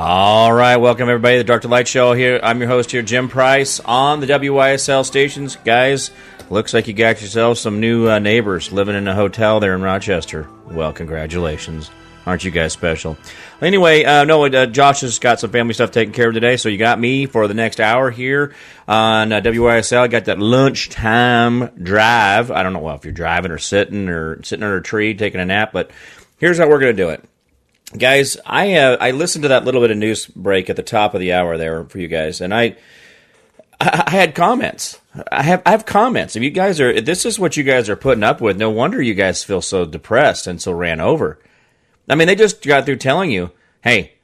[0.00, 2.12] All right, welcome everybody to the Dark to Light Show.
[2.12, 5.56] Here, I'm your host here, Jim Price, on the WYSL stations.
[5.64, 6.12] Guys,
[6.50, 9.82] looks like you got yourself some new uh, neighbors living in a hotel there in
[9.82, 10.48] Rochester.
[10.66, 11.90] Well, congratulations.
[12.26, 13.18] Aren't you guys special?
[13.60, 16.68] Anyway, uh, no, uh, Josh has got some family stuff taken care of today, so
[16.68, 18.54] you got me for the next hour here
[18.86, 20.02] on uh, WYSL.
[20.02, 22.52] I got that lunchtime drive.
[22.52, 25.40] I don't know well, if you're driving or sitting or sitting under a tree taking
[25.40, 25.90] a nap, but
[26.36, 27.28] here's how we're going to do it
[27.96, 31.14] guys, I uh, I listened to that little bit of news break at the top
[31.14, 32.76] of the hour there for you guys, and I
[33.80, 35.00] I had comments.
[35.30, 36.36] I have I have comments.
[36.36, 39.00] If you guys are this is what you guys are putting up with, no wonder
[39.00, 41.38] you guys feel so depressed and so ran over.
[42.08, 43.50] I mean, they just got through telling you,
[43.82, 44.14] hey,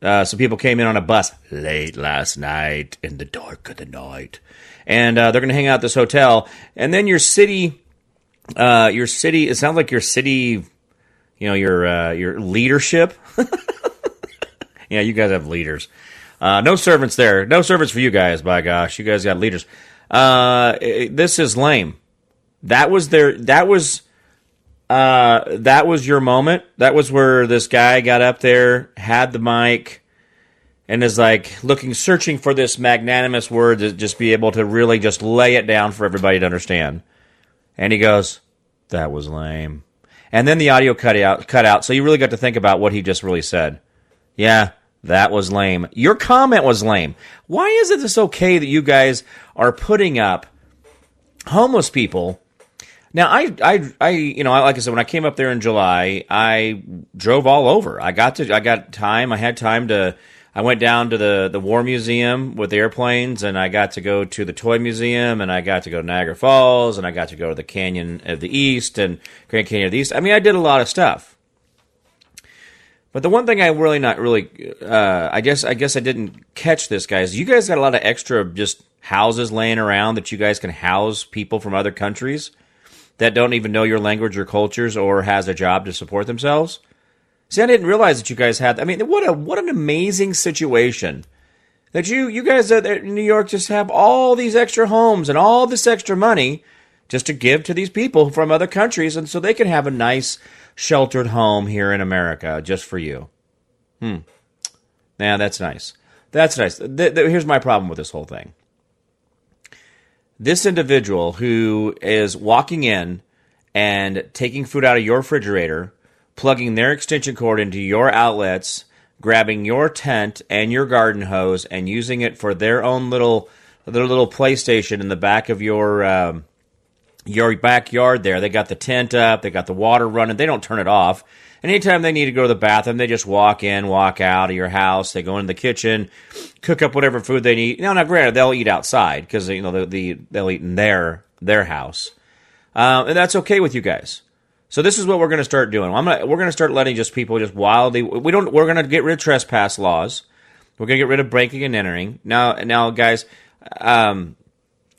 [0.00, 3.76] uh, some people came in on a bus late last night in the dark of
[3.76, 4.40] the night,
[4.86, 7.80] and uh, they're going to hang out at this hotel, and then your city.
[8.54, 9.48] Uh, your city.
[9.48, 10.66] It sounds like your city
[11.38, 13.14] you know your uh, your leadership.
[14.88, 15.88] yeah, you guys have leaders.
[16.40, 17.46] Uh, no servants there.
[17.46, 18.42] No servants for you guys.
[18.42, 19.66] By gosh, you guys got leaders.
[20.10, 21.96] Uh, this is lame.
[22.64, 23.36] That was their.
[23.38, 24.02] That was.
[24.88, 26.62] Uh, that was your moment.
[26.76, 30.04] That was where this guy got up there, had the mic,
[30.86, 34.98] and is like looking, searching for this magnanimous word to just be able to really
[34.98, 37.02] just lay it down for everybody to understand.
[37.78, 38.40] And he goes,
[38.90, 39.84] "That was lame."
[40.34, 42.80] And then the audio cut out cut out so you really got to think about
[42.80, 43.80] what he just really said.
[44.36, 44.72] Yeah
[45.04, 45.86] that was lame.
[45.92, 47.14] Your comment was lame.
[47.46, 49.22] Why is it this okay that you guys
[49.54, 50.46] are putting up
[51.46, 52.40] homeless people?
[53.12, 55.60] Now I, I i you know like i said when i came up there in
[55.60, 56.82] july i
[57.16, 58.00] drove all over.
[58.00, 60.16] I got to i got time i had time to
[60.54, 64.24] I went down to the, the War Museum with airplanes, and I got to go
[64.24, 67.30] to the Toy Museum, and I got to go to Niagara Falls, and I got
[67.30, 70.14] to go to the Canyon of the East and Grand Canyon of the East.
[70.14, 71.36] I mean, I did a lot of stuff.
[73.12, 76.54] But the one thing I really not really, uh, I guess I guess I didn't
[76.56, 77.38] catch this, guys.
[77.38, 80.70] You guys got a lot of extra just houses laying around that you guys can
[80.70, 82.50] house people from other countries
[83.18, 86.80] that don't even know your language or cultures or has a job to support themselves.
[87.48, 88.80] See, I didn't realize that you guys had.
[88.80, 91.24] I mean, what a what an amazing situation
[91.92, 95.66] that you you guys in New York just have all these extra homes and all
[95.66, 96.64] this extra money
[97.08, 99.90] just to give to these people from other countries, and so they can have a
[99.90, 100.38] nice
[100.74, 103.28] sheltered home here in America just for you.
[104.00, 104.18] Hmm.
[105.18, 105.94] Yeah, that's nice.
[106.32, 106.78] That's nice.
[106.78, 108.54] Th- th- here's my problem with this whole thing.
[110.40, 113.22] This individual who is walking in
[113.72, 115.93] and taking food out of your refrigerator
[116.36, 118.84] plugging their extension cord into your outlets,
[119.20, 123.48] grabbing your tent and your garden hose, and using it for their own little
[123.86, 126.44] their little PlayStation in the back of your um,
[127.24, 128.22] your backyard.
[128.22, 130.36] There, they got the tent up, they got the water running.
[130.36, 131.24] They don't turn it off.
[131.62, 134.56] Anytime they need to go to the bathroom, they just walk in, walk out of
[134.56, 135.14] your house.
[135.14, 136.10] They go into the kitchen,
[136.60, 137.80] cook up whatever food they need.
[137.80, 141.24] Now, now, granted, they'll eat outside because you know the, the, they'll eat in their
[141.40, 142.10] their house,
[142.76, 144.20] uh, and that's okay with you guys.
[144.74, 145.92] So this is what we're going to start doing.
[145.92, 148.02] Gonna, we're going to start letting just people just wildly.
[148.02, 148.52] We don't.
[148.52, 150.24] We're going to get rid of trespass laws.
[150.76, 152.18] We're going to get rid of breaking and entering.
[152.24, 153.24] Now, now, guys,
[153.80, 154.34] um,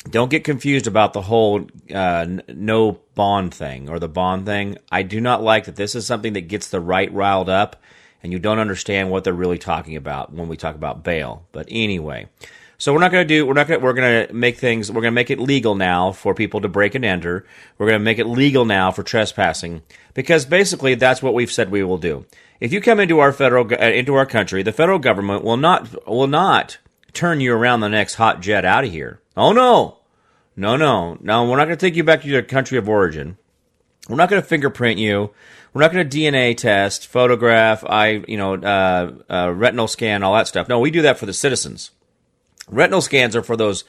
[0.10, 4.78] don't get confused about the whole uh, no bond thing or the bond thing.
[4.94, 5.76] I do not like that.
[5.76, 7.76] This is something that gets the right riled up,
[8.24, 11.48] and you don't understand what they're really talking about when we talk about bail.
[11.52, 12.30] But anyway.
[12.78, 13.46] So we're not going to do.
[13.46, 13.82] We're not going.
[13.82, 14.92] We're going to make things.
[14.92, 17.46] We're going to make it legal now for people to break and enter.
[17.78, 21.72] We're going to make it legal now for trespassing because basically that's what we've said
[21.72, 22.26] we will do.
[22.60, 26.08] If you come into our federal uh, into our country, the federal government will not
[26.08, 26.78] will not
[27.14, 29.22] turn you around the next hot jet out of here.
[29.38, 30.00] Oh no,
[30.56, 31.50] no, no, no.
[31.50, 33.38] We're not going to take you back to your country of origin.
[34.10, 35.32] We're not going to fingerprint you.
[35.74, 40.36] We're not going to DNA test, photograph, I, you know, uh, uh, retinal scan, all
[40.36, 40.70] that stuff.
[40.70, 41.92] No, we do that for the citizens.
[42.70, 43.84] Retinal scans are for those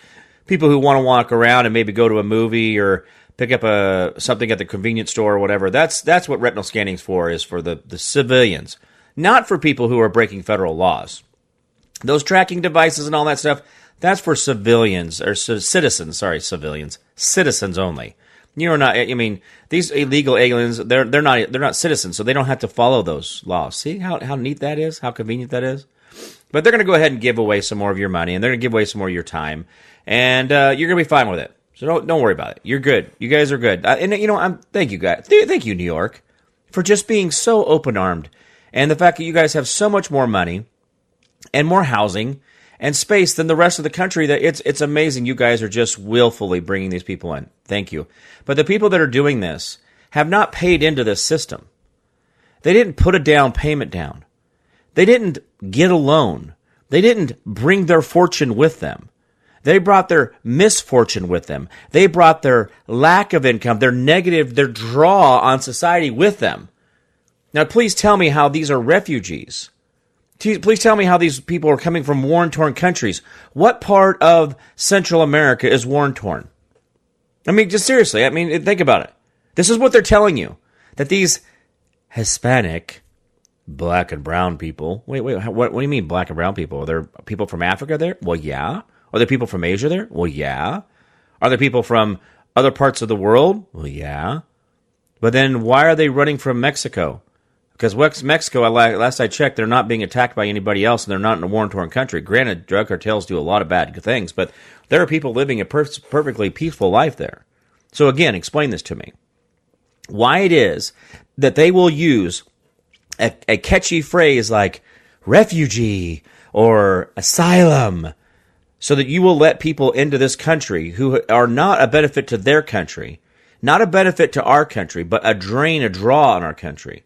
[0.47, 3.05] people who want to walk around and maybe go to a movie or
[3.37, 5.71] pick up a something at the convenience store or whatever.
[5.71, 8.77] That's that's what retinal scanning's for is for the, the civilians,
[9.15, 11.23] not for people who are breaking federal laws.
[12.03, 13.63] Those tracking devices and all that stuff,
[14.01, 18.17] that's for civilians or citizens, sorry, civilians, citizens only.
[18.55, 22.33] You're not I mean, these illegal aliens, they're they're not they're not citizens, so they
[22.33, 23.77] don't have to follow those laws.
[23.77, 25.01] See how how neat that is?
[25.01, 25.87] How convenient that is?
[26.57, 28.43] But they're going to go ahead and give away some more of your money, and
[28.43, 29.67] they're going to give away some more of your time,
[30.07, 31.55] and uh, you're going to be fine with it.
[31.75, 32.61] So don't don't worry about it.
[32.63, 33.11] You're good.
[33.19, 33.85] You guys are good.
[33.85, 35.27] Uh, and you know, I'm thank you guys.
[35.29, 36.25] Thank you, New York,
[36.73, 38.31] for just being so open armed,
[38.73, 40.65] and the fact that you guys have so much more money
[41.53, 42.41] and more housing
[42.81, 44.25] and space than the rest of the country.
[44.25, 45.27] That it's it's amazing.
[45.27, 47.51] You guys are just willfully bringing these people in.
[47.67, 48.07] Thank you.
[48.47, 49.77] But the people that are doing this
[50.13, 51.67] have not paid into this system.
[52.63, 54.25] They didn't put a down payment down.
[54.95, 56.55] They didn't get a loan.
[56.89, 59.11] They didn't bring their fortune with them.
[59.63, 61.69] They brought their misfortune with them.
[61.91, 66.69] They brought their lack of income, their negative, their draw on society with them.
[67.53, 69.71] Now, please tell me how these are refugees.
[70.39, 73.23] Please tell me how these people are coming from war torn countries.
[73.55, 76.49] What part of Central America is war torn?
[77.49, 79.15] I mean, just seriously, I mean, think about it.
[79.55, 80.59] This is what they're telling you
[80.97, 81.41] that these
[82.11, 83.03] Hispanic,
[83.69, 85.03] black and brown people.
[85.07, 86.83] Wait, wait, what, what do you mean black and brown people?
[86.83, 88.17] Are there people from Africa there?
[88.23, 88.83] Well, yeah.
[89.13, 90.07] Are there people from Asia there?
[90.11, 90.83] Well, yeah.
[91.41, 92.19] Are there people from
[92.55, 93.67] other parts of the world?
[93.73, 94.41] Well, yeah.
[95.21, 97.23] But then why are they running from Mexico?
[97.73, 101.37] Because Mexico, last I checked, they're not being attacked by anybody else, and they're not
[101.37, 102.23] in a war-torn country.
[102.23, 104.51] Granted, drug cartels do a lot of bad things, but
[104.89, 107.45] there are people living a per- perfectly peaceful life there.
[107.93, 109.13] So again, explain this to me.
[110.09, 110.93] Why it is
[111.37, 112.45] that they will use
[113.19, 114.83] a, a catchy phrase like
[115.25, 116.23] refugee
[116.53, 118.13] or asylum
[118.79, 122.37] so that you will let people into this country who are not a benefit to
[122.37, 123.21] their country,
[123.63, 127.03] not a benefit to our country, but a drain, a draw on our country.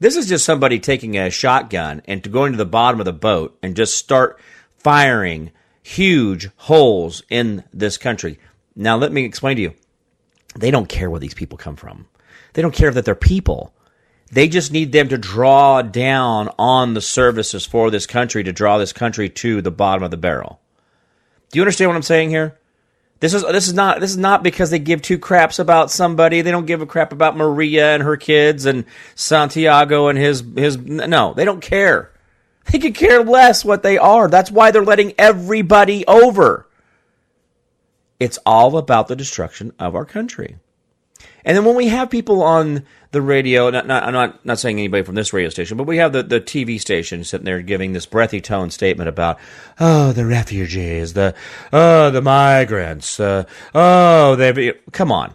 [0.00, 3.56] This is just somebody taking a shotgun and going to the bottom of the boat
[3.62, 4.40] and just start
[4.76, 5.52] firing
[5.82, 8.38] huge holes in this country.
[8.74, 9.74] Now, let me explain to you.
[10.56, 12.06] They don't care where these people come from.
[12.54, 13.72] They don't care that they're people.
[14.34, 18.78] They just need them to draw down on the services for this country to draw
[18.78, 20.60] this country to the bottom of the barrel.
[21.52, 22.58] Do you understand what I'm saying here?
[23.20, 26.42] This is this is not this is not because they give two craps about somebody.
[26.42, 30.76] They don't give a crap about Maria and her kids and Santiago and his his
[30.78, 32.10] no, they don't care.
[32.72, 34.26] They could care less what they are.
[34.26, 36.66] That's why they're letting everybody over.
[38.18, 40.56] It's all about the destruction of our country.
[41.44, 44.78] And then when we have people on the radio, not, not, I'm not, not saying
[44.78, 47.92] anybody from this radio station, but we have the, the TV station sitting there giving
[47.92, 49.38] this breathy tone statement about,
[49.78, 51.34] oh, the refugees, the,
[51.72, 53.44] oh, the migrants, uh,
[53.74, 55.34] oh, they, come on.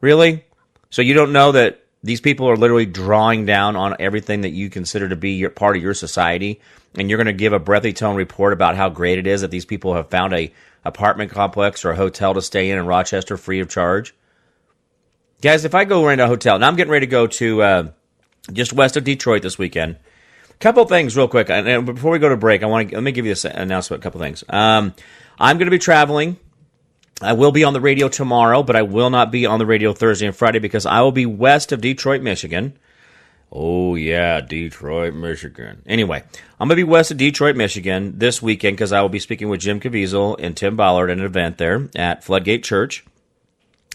[0.00, 0.44] Really?
[0.90, 4.70] So you don't know that these people are literally drawing down on everything that you
[4.70, 6.60] consider to be your part of your society,
[6.94, 9.50] and you're going to give a breathy tone report about how great it is that
[9.50, 10.52] these people have found a
[10.84, 14.14] apartment complex or a hotel to stay in in Rochester free of charge?
[15.42, 17.88] Guys, if I go rent a hotel, now I'm getting ready to go to uh,
[18.52, 19.96] just west of Detroit this weekend.
[20.58, 21.50] Couple things, real quick.
[21.50, 24.02] And before we go to break, I want to let me give you this announcement.
[24.02, 24.42] A couple things.
[24.48, 24.94] Um,
[25.38, 26.38] I'm going to be traveling.
[27.20, 29.92] I will be on the radio tomorrow, but I will not be on the radio
[29.92, 32.78] Thursday and Friday because I will be west of Detroit, Michigan.
[33.52, 35.82] Oh yeah, Detroit, Michigan.
[35.86, 36.22] Anyway,
[36.58, 39.60] I'm gonna be west of Detroit, Michigan this weekend because I will be speaking with
[39.60, 43.04] Jim Caviezel and Tim Ballard at an event there at Floodgate Church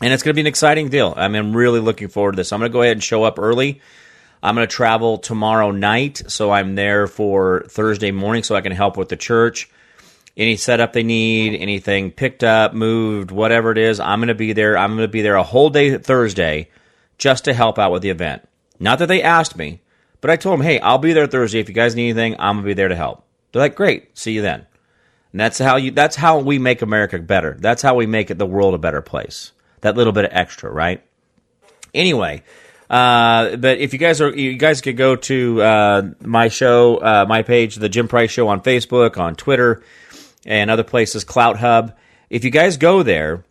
[0.01, 1.13] and it's going to be an exciting deal.
[1.15, 2.51] I mean, I'm really looking forward to this.
[2.51, 3.81] I'm going to go ahead and show up early.
[4.43, 8.71] I'm going to travel tomorrow night, so I'm there for Thursday morning, so I can
[8.71, 9.69] help with the church.
[10.35, 14.53] Any setup they need, anything picked up, moved, whatever it is, I'm going to be
[14.53, 14.77] there.
[14.77, 16.69] I'm going to be there a whole day Thursday
[17.19, 18.47] just to help out with the event.
[18.79, 19.81] Not that they asked me,
[20.21, 21.59] but I told them, hey, I'll be there Thursday.
[21.59, 23.23] If you guys need anything, I'm going to be there to help.
[23.51, 24.65] They're like, great, see you then.
[25.31, 25.91] And that's how you.
[25.91, 27.55] That's how we make America better.
[27.59, 29.51] That's how we make it the world a better place
[29.81, 31.03] that little bit of extra, right?
[31.93, 32.43] Anyway,
[32.89, 37.25] uh, but if you guys are, you guys could go to uh, my show, uh,
[37.27, 39.81] my page, the Jim Price Show on Facebook, on Twitter,
[40.45, 41.95] and other places, Clout Hub.
[42.29, 43.45] If you guys go there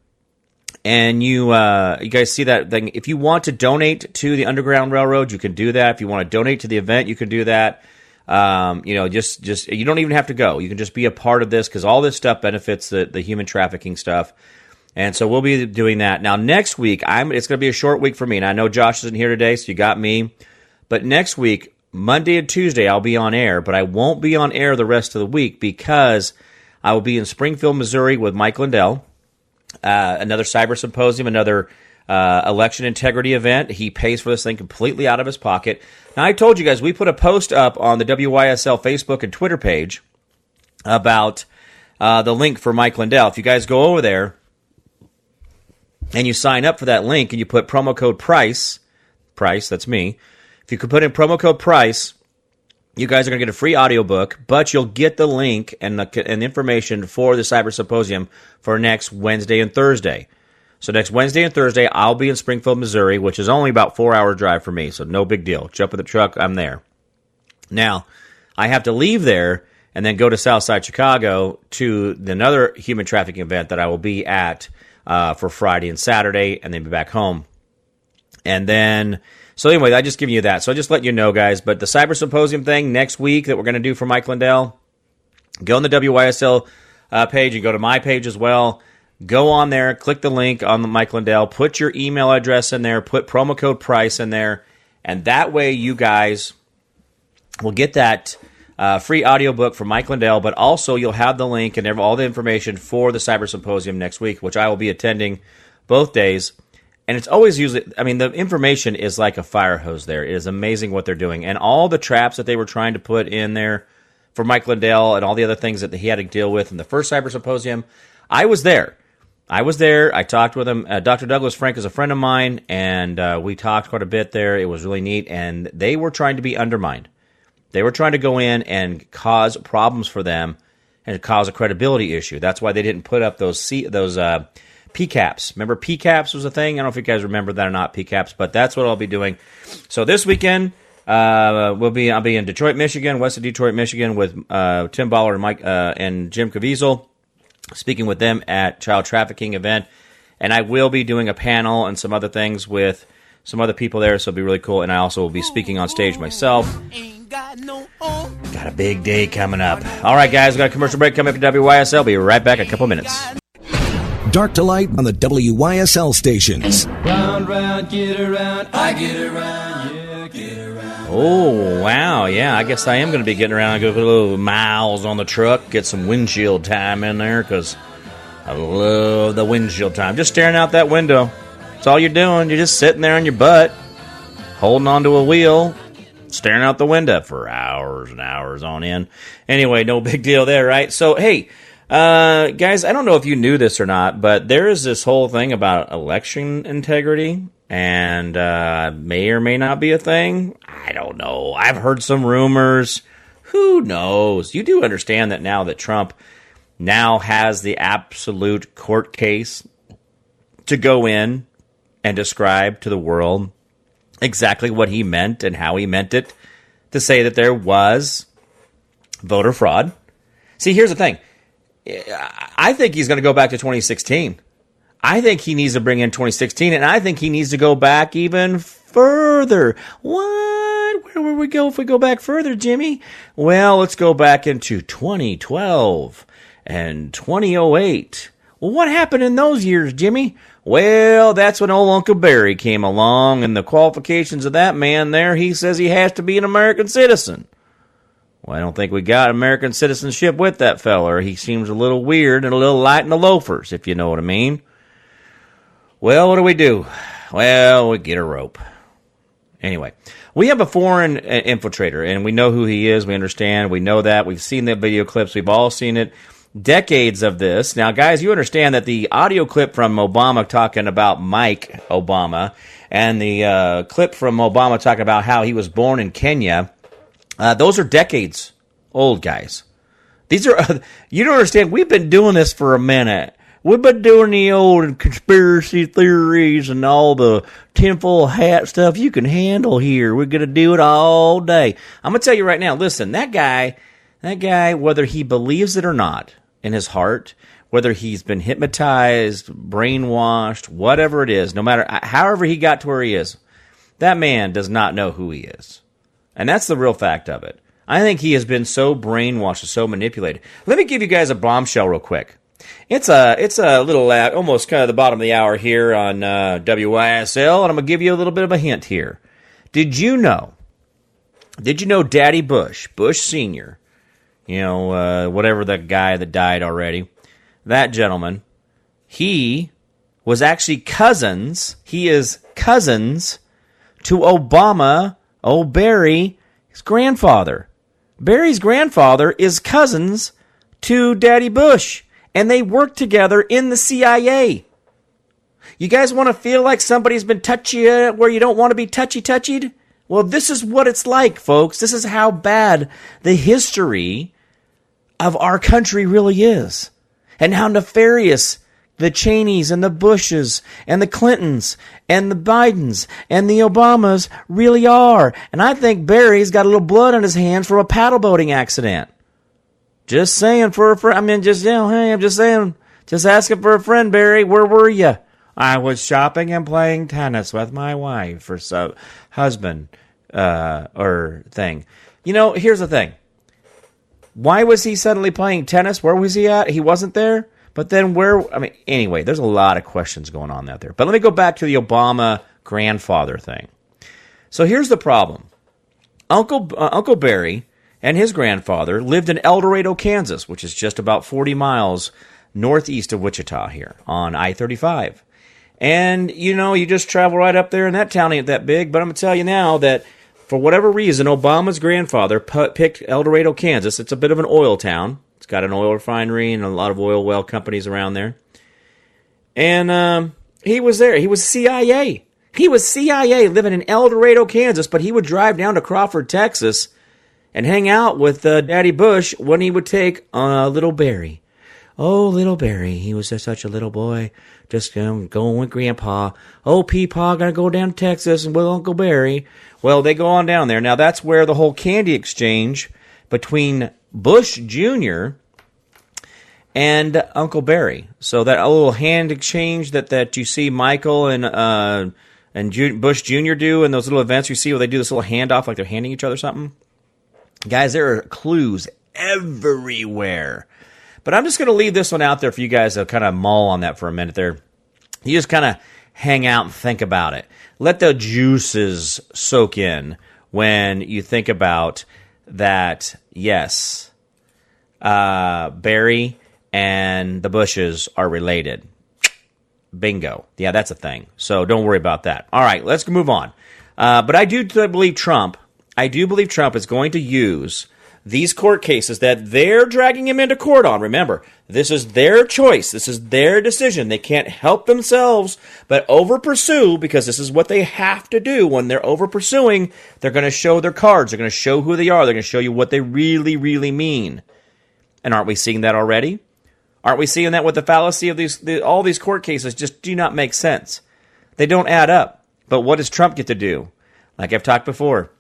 [0.85, 4.47] and you uh, you guys see that thing, if you want to donate to the
[4.47, 5.95] Underground Railroad, you can do that.
[5.95, 7.83] If you want to donate to the event, you can do that.
[8.29, 10.59] Um, you know, just just you don't even have to go.
[10.59, 13.23] You can just be a part of this because all this stuff benefits the the
[13.23, 14.35] human trafficking stuff.
[14.97, 16.23] And so we'll be doing that.
[16.23, 18.37] Now next week, I'm it's going to be a short week for me.
[18.37, 20.35] And I know Josh isn't here today, so you got me.
[20.89, 24.53] But next week, Monday and Tuesday, I'll be on air, but I won't be on
[24.53, 26.33] air the rest of the week because
[26.83, 29.05] I will be in Springfield, Missouri with Mike Lindell,
[29.83, 31.69] uh, another cyber symposium, another
[32.09, 33.71] uh, election integrity event.
[33.71, 35.83] He pays for this thing completely out of his pocket.
[36.17, 39.33] Now, I told you guys, we put a post up on the WYSL Facebook and
[39.33, 40.03] Twitter page
[40.85, 41.45] about
[42.01, 43.29] uh, the link for Mike Lindell.
[43.29, 44.37] If you guys go over there,
[46.13, 48.81] and you sign up for that link and you put promo code price,
[49.35, 50.19] price, that's me.
[50.65, 52.15] If you could put in promo code price,
[52.97, 55.99] you guys are going to get a free audiobook, but you'll get the link and
[55.99, 58.29] the and information for the Cyber Symposium
[58.61, 60.29] for next Wednesday and Thursday.
[60.81, 64.15] So next Wednesday and Thursday, I'll be in Springfield, Missouri, which is only about four
[64.15, 65.69] hour drive for me, so no big deal.
[65.69, 66.83] Jump in the truck, I'm there.
[67.71, 68.07] Now,
[68.57, 73.43] I have to leave there and then go to Southside Chicago to another human trafficking
[73.43, 74.69] event that I will be at
[75.07, 77.45] uh, for Friday and Saturday, and then be back home.
[78.45, 79.21] And then,
[79.55, 80.63] so anyway, I just give you that.
[80.63, 81.61] So I just let you know, guys.
[81.61, 84.79] But the Cyber Symposium thing next week that we're going to do for Mike Lindell,
[85.63, 86.67] go on the WYSL
[87.13, 88.83] uh, page and go to my page as well.
[89.25, 92.81] Go on there, click the link on the Mike Lindell, put your email address in
[92.81, 94.65] there, put promo code price in there,
[95.05, 96.55] and that way you guys
[97.63, 98.39] will get that
[98.81, 102.25] uh, free audiobook from Mike Lindell, but also you'll have the link and all the
[102.25, 105.41] information for the Cyber Symposium next week, which I will be attending
[105.87, 106.55] both days.
[107.07, 110.25] And it's always usually, I mean, the information is like a fire hose there.
[110.25, 111.45] It is amazing what they're doing.
[111.45, 113.87] And all the traps that they were trying to put in there
[114.33, 116.79] for Mike Lindell and all the other things that he had to deal with in
[116.79, 117.85] the first Cyber Symposium,
[118.31, 118.97] I was there.
[119.47, 120.15] I was there.
[120.15, 120.87] I talked with him.
[120.89, 121.27] Uh, Dr.
[121.27, 124.57] Douglas Frank is a friend of mine, and uh, we talked quite a bit there.
[124.57, 125.29] It was really neat.
[125.29, 127.11] And they were trying to be undermined.
[127.73, 130.57] They were trying to go in and cause problems for them
[131.07, 132.41] and cause a credibility issue.
[132.41, 134.47] That's why they didn't put up those C, those uh,
[134.93, 135.57] PCAPs.
[135.57, 136.75] Remember PCAPs was a thing.
[136.75, 138.97] I don't know if you guys remember that or not PCAPs, but that's what I'll
[138.97, 139.39] be doing.
[139.89, 140.73] So this weekend
[141.11, 145.11] uh, we'll be I'll be in Detroit, Michigan, west of Detroit, Michigan, with uh, Tim
[145.11, 147.07] Ballard and Mike uh, and Jim Caviezel,
[147.75, 149.87] speaking with them at child trafficking event,
[150.39, 153.07] and I will be doing a panel and some other things with
[153.45, 154.19] some other people there.
[154.19, 154.83] So it'll be really cool.
[154.83, 156.67] And I also will be speaking on stage myself
[157.31, 159.85] Got a big day coming up.
[160.05, 162.05] All right, guys, we got a commercial break coming up at WYSL.
[162.05, 163.25] Be right back in a couple minutes.
[164.33, 166.87] Dark to light on the WYSL stations.
[166.87, 171.07] Round, round, get around, I get around, yeah, get around.
[171.09, 172.27] Oh, wow.
[172.27, 175.05] Yeah, I guess I am going to be getting around and go a little miles
[175.05, 177.77] on the truck, get some windshield time in there because
[178.45, 180.17] I love the windshield time.
[180.17, 181.31] Just staring out that window.
[181.81, 182.51] That's all you're doing.
[182.51, 183.71] You're just sitting there on your butt,
[184.59, 185.75] holding onto a wheel,
[186.27, 189.09] staring out the window for hours and hours on end.
[189.49, 190.93] Anyway, no big deal there, right?
[190.93, 191.49] So, hey,
[191.89, 195.05] uh, guys, I don't know if you knew this or not, but there is this
[195.05, 200.59] whole thing about election integrity, and uh, may or may not be a thing.
[200.69, 201.55] I don't know.
[201.55, 203.01] I've heard some rumors.
[203.45, 204.55] Who knows?
[204.55, 206.13] You do understand that now that Trump
[206.79, 209.67] now has the absolute court case
[210.67, 211.47] to go in
[212.03, 213.51] and describe to the world
[214.23, 216.33] exactly what he meant and how he meant it
[216.91, 218.27] to say that there was
[219.23, 219.93] voter fraud.
[220.59, 221.19] See, here's the thing.
[222.57, 224.39] I think he's going to go back to 2016.
[225.03, 227.75] I think he needs to bring in 2016, and I think he needs to go
[227.75, 229.77] back even further.
[230.03, 231.05] What?
[231.05, 233.01] Where would we go if we go back further, Jimmy?
[233.35, 236.27] Well, let's go back into 2012
[236.67, 238.31] and 2008.
[238.61, 240.37] Well, what happened in those years, Jimmy?
[240.65, 245.35] Well, that's when old Uncle Barry came along, and the qualifications of that man there,
[245.35, 247.49] he says he has to be an American citizen.
[248.43, 251.23] Well, I don't think we got American citizenship with that feller.
[251.23, 254.11] He seems a little weird and a little light in the loafers, if you know
[254.11, 254.61] what I mean.
[255.99, 256.87] Well, what do we do?
[257.33, 258.59] Well, we get a rope.
[259.63, 259.93] Anyway,
[260.35, 263.07] we have a foreign uh, infiltrator, and we know who he is.
[263.07, 263.71] We understand.
[263.71, 264.27] We know that.
[264.27, 265.35] We've seen the video clips.
[265.35, 266.13] We've all seen it
[266.61, 267.77] decades of this.
[267.77, 272.55] Now, guys, you understand that the audio clip from Obama talking about Mike Obama
[272.91, 276.73] and the uh, clip from Obama talking about how he was born in Kenya,
[277.39, 278.53] uh, those are decades
[278.93, 279.63] old, guys.
[280.29, 280.81] These are,
[281.11, 283.37] you don't understand, we've been doing this for a minute.
[283.63, 289.27] We've been doing the old conspiracy theories and all the tinfoil hat stuff you can
[289.27, 290.15] handle here.
[290.15, 291.77] We're going to do it all day.
[292.03, 293.77] I'm going to tell you right now, listen, that guy,
[294.23, 297.35] that guy, whether he believes it or not, in his heart,
[297.71, 303.03] whether he's been hypnotized, brainwashed, whatever it is, no matter however he got to where
[303.03, 303.37] he is,
[303.99, 305.83] that man does not know who he is.
[306.35, 307.61] And that's the real fact of it.
[307.91, 310.43] I think he has been so brainwashed so manipulated.
[310.65, 312.37] Let me give you guys a bombshell real quick.
[312.89, 315.93] It's a it's a little uh, almost kind of the bottom of the hour here
[315.93, 319.19] on uh, WYSL, and I'm gonna give you a little bit of a hint here.
[319.73, 320.55] Did you know?
[321.61, 323.80] Did you know Daddy Bush, Bush Senior,
[324.47, 327.09] you know, uh, whatever the guy that died already,
[327.67, 328.43] that gentleman,
[329.07, 329.71] he
[330.25, 331.77] was actually cousins.
[331.85, 333.39] He is cousins
[334.05, 337.69] to Obama, oh, Barry, his grandfather.
[338.19, 340.33] Barry's grandfather is cousins
[340.83, 342.05] to Daddy Bush,
[342.35, 344.67] and they work together in the CIA.
[345.79, 348.75] You guys want to feel like somebody's been touchy uh, where you don't want to
[348.75, 349.73] be touchy touchied?
[350.11, 351.79] Well, this is what it's like, folks.
[351.79, 352.91] This is how bad
[353.23, 354.35] the history
[355.21, 356.91] of our country really is,
[357.39, 358.59] and how nefarious
[358.97, 361.77] the Cheneys and the Bushes and the Clintons
[362.09, 365.33] and the Bidens and the Obamas really are.
[365.53, 368.51] And I think Barry's got a little blood on his hands from a paddle boating
[368.51, 369.09] accident.
[370.09, 371.19] Just saying for a friend.
[371.19, 372.75] I mean, just, you know, hey, I'm just saying,
[373.07, 374.43] just asking for a friend, Barry.
[374.43, 375.19] Where were you?
[375.57, 378.95] I was shopping and playing tennis with my wife or so
[379.31, 379.89] husband
[380.33, 381.87] uh, or thing.
[382.25, 383.13] You know, here's the thing.
[384.35, 386.03] Why was he suddenly playing tennis?
[386.03, 386.71] Where was he at?
[386.71, 387.49] He wasn't there.
[387.75, 388.53] But then where?
[388.55, 390.93] I mean, anyway, there's a lot of questions going on out there.
[390.93, 393.69] But let me go back to the Obama grandfather thing.
[394.51, 395.45] So here's the problem.
[396.29, 397.67] Uncle uh, Uncle Barry
[398.03, 402.13] and his grandfather lived in El Dorado, Kansas, which is just about 40 miles
[402.55, 405.19] northeast of Wichita here on I-35.
[405.81, 408.93] And you know, you just travel right up there, and that town ain't that big.
[408.93, 413.53] But I'm gonna tell you now that for whatever reason, Obama's grandfather picked El Dorado,
[413.53, 414.01] Kansas.
[414.01, 415.21] It's a bit of an oil town.
[415.37, 418.37] It's got an oil refinery and a lot of oil well companies around there.
[419.57, 420.35] And um,
[420.65, 421.19] he was there.
[421.19, 422.27] He was CIA.
[422.55, 426.29] He was CIA living in El Dorado, Kansas, but he would drive down to Crawford,
[426.29, 426.89] Texas,
[427.55, 431.40] and hang out with uh, Daddy Bush when he would take uh, little Barry.
[432.03, 434.31] Oh, little Barry, he was just such a little boy,
[434.71, 436.31] just um, going with Grandpa.
[436.65, 439.47] Oh, Peepaw, gonna go down to Texas and with Uncle Barry.
[439.83, 440.81] Well, they go on down there.
[440.81, 442.89] Now that's where the whole candy exchange
[443.29, 445.33] between Bush Jr.
[446.75, 448.09] and Uncle Barry.
[448.19, 452.13] So that little hand exchange that, that you see Michael and uh,
[452.55, 453.53] and Bush Jr.
[453.53, 455.85] do in those little events you see where they do this little handoff like they're
[455.85, 456.73] handing each other something.
[457.69, 460.67] Guys, there are clues everywhere.
[461.25, 463.25] But I'm just going to leave this one out there for you guys to kind
[463.25, 464.59] of mull on that for a minute there.
[465.23, 465.77] You just kind of
[466.13, 467.47] hang out and think about it.
[467.79, 470.17] Let the juices soak in
[470.51, 472.05] when you think about
[472.47, 474.11] that, yes,
[475.01, 476.39] uh, Barry
[476.73, 478.87] and the Bushes are related.
[479.99, 480.47] Bingo.
[480.57, 481.27] Yeah, that's a thing.
[481.37, 482.49] So don't worry about that.
[482.53, 483.53] All right, let's move on.
[483.99, 485.57] Uh, but I do believe Trump,
[485.97, 487.87] I do believe Trump is going to use
[488.31, 491.01] these court cases that they're dragging him into court on.
[491.01, 492.91] Remember, this is their choice.
[492.91, 494.09] This is their decision.
[494.09, 498.67] They can't help themselves but over pursue because this is what they have to do.
[498.67, 501.31] When they're over pursuing, they're going to show their cards.
[501.31, 502.25] They're going to show who they are.
[502.25, 504.43] They're going to show you what they really, really mean.
[505.23, 506.39] And aren't we seeing that already?
[507.03, 510.03] Aren't we seeing that with the fallacy of these, the, all these court cases just
[510.03, 511.01] do not make sense.
[511.57, 512.45] They don't add up.
[512.69, 513.91] But what does Trump get to do?
[514.39, 515.31] Like I've talked before,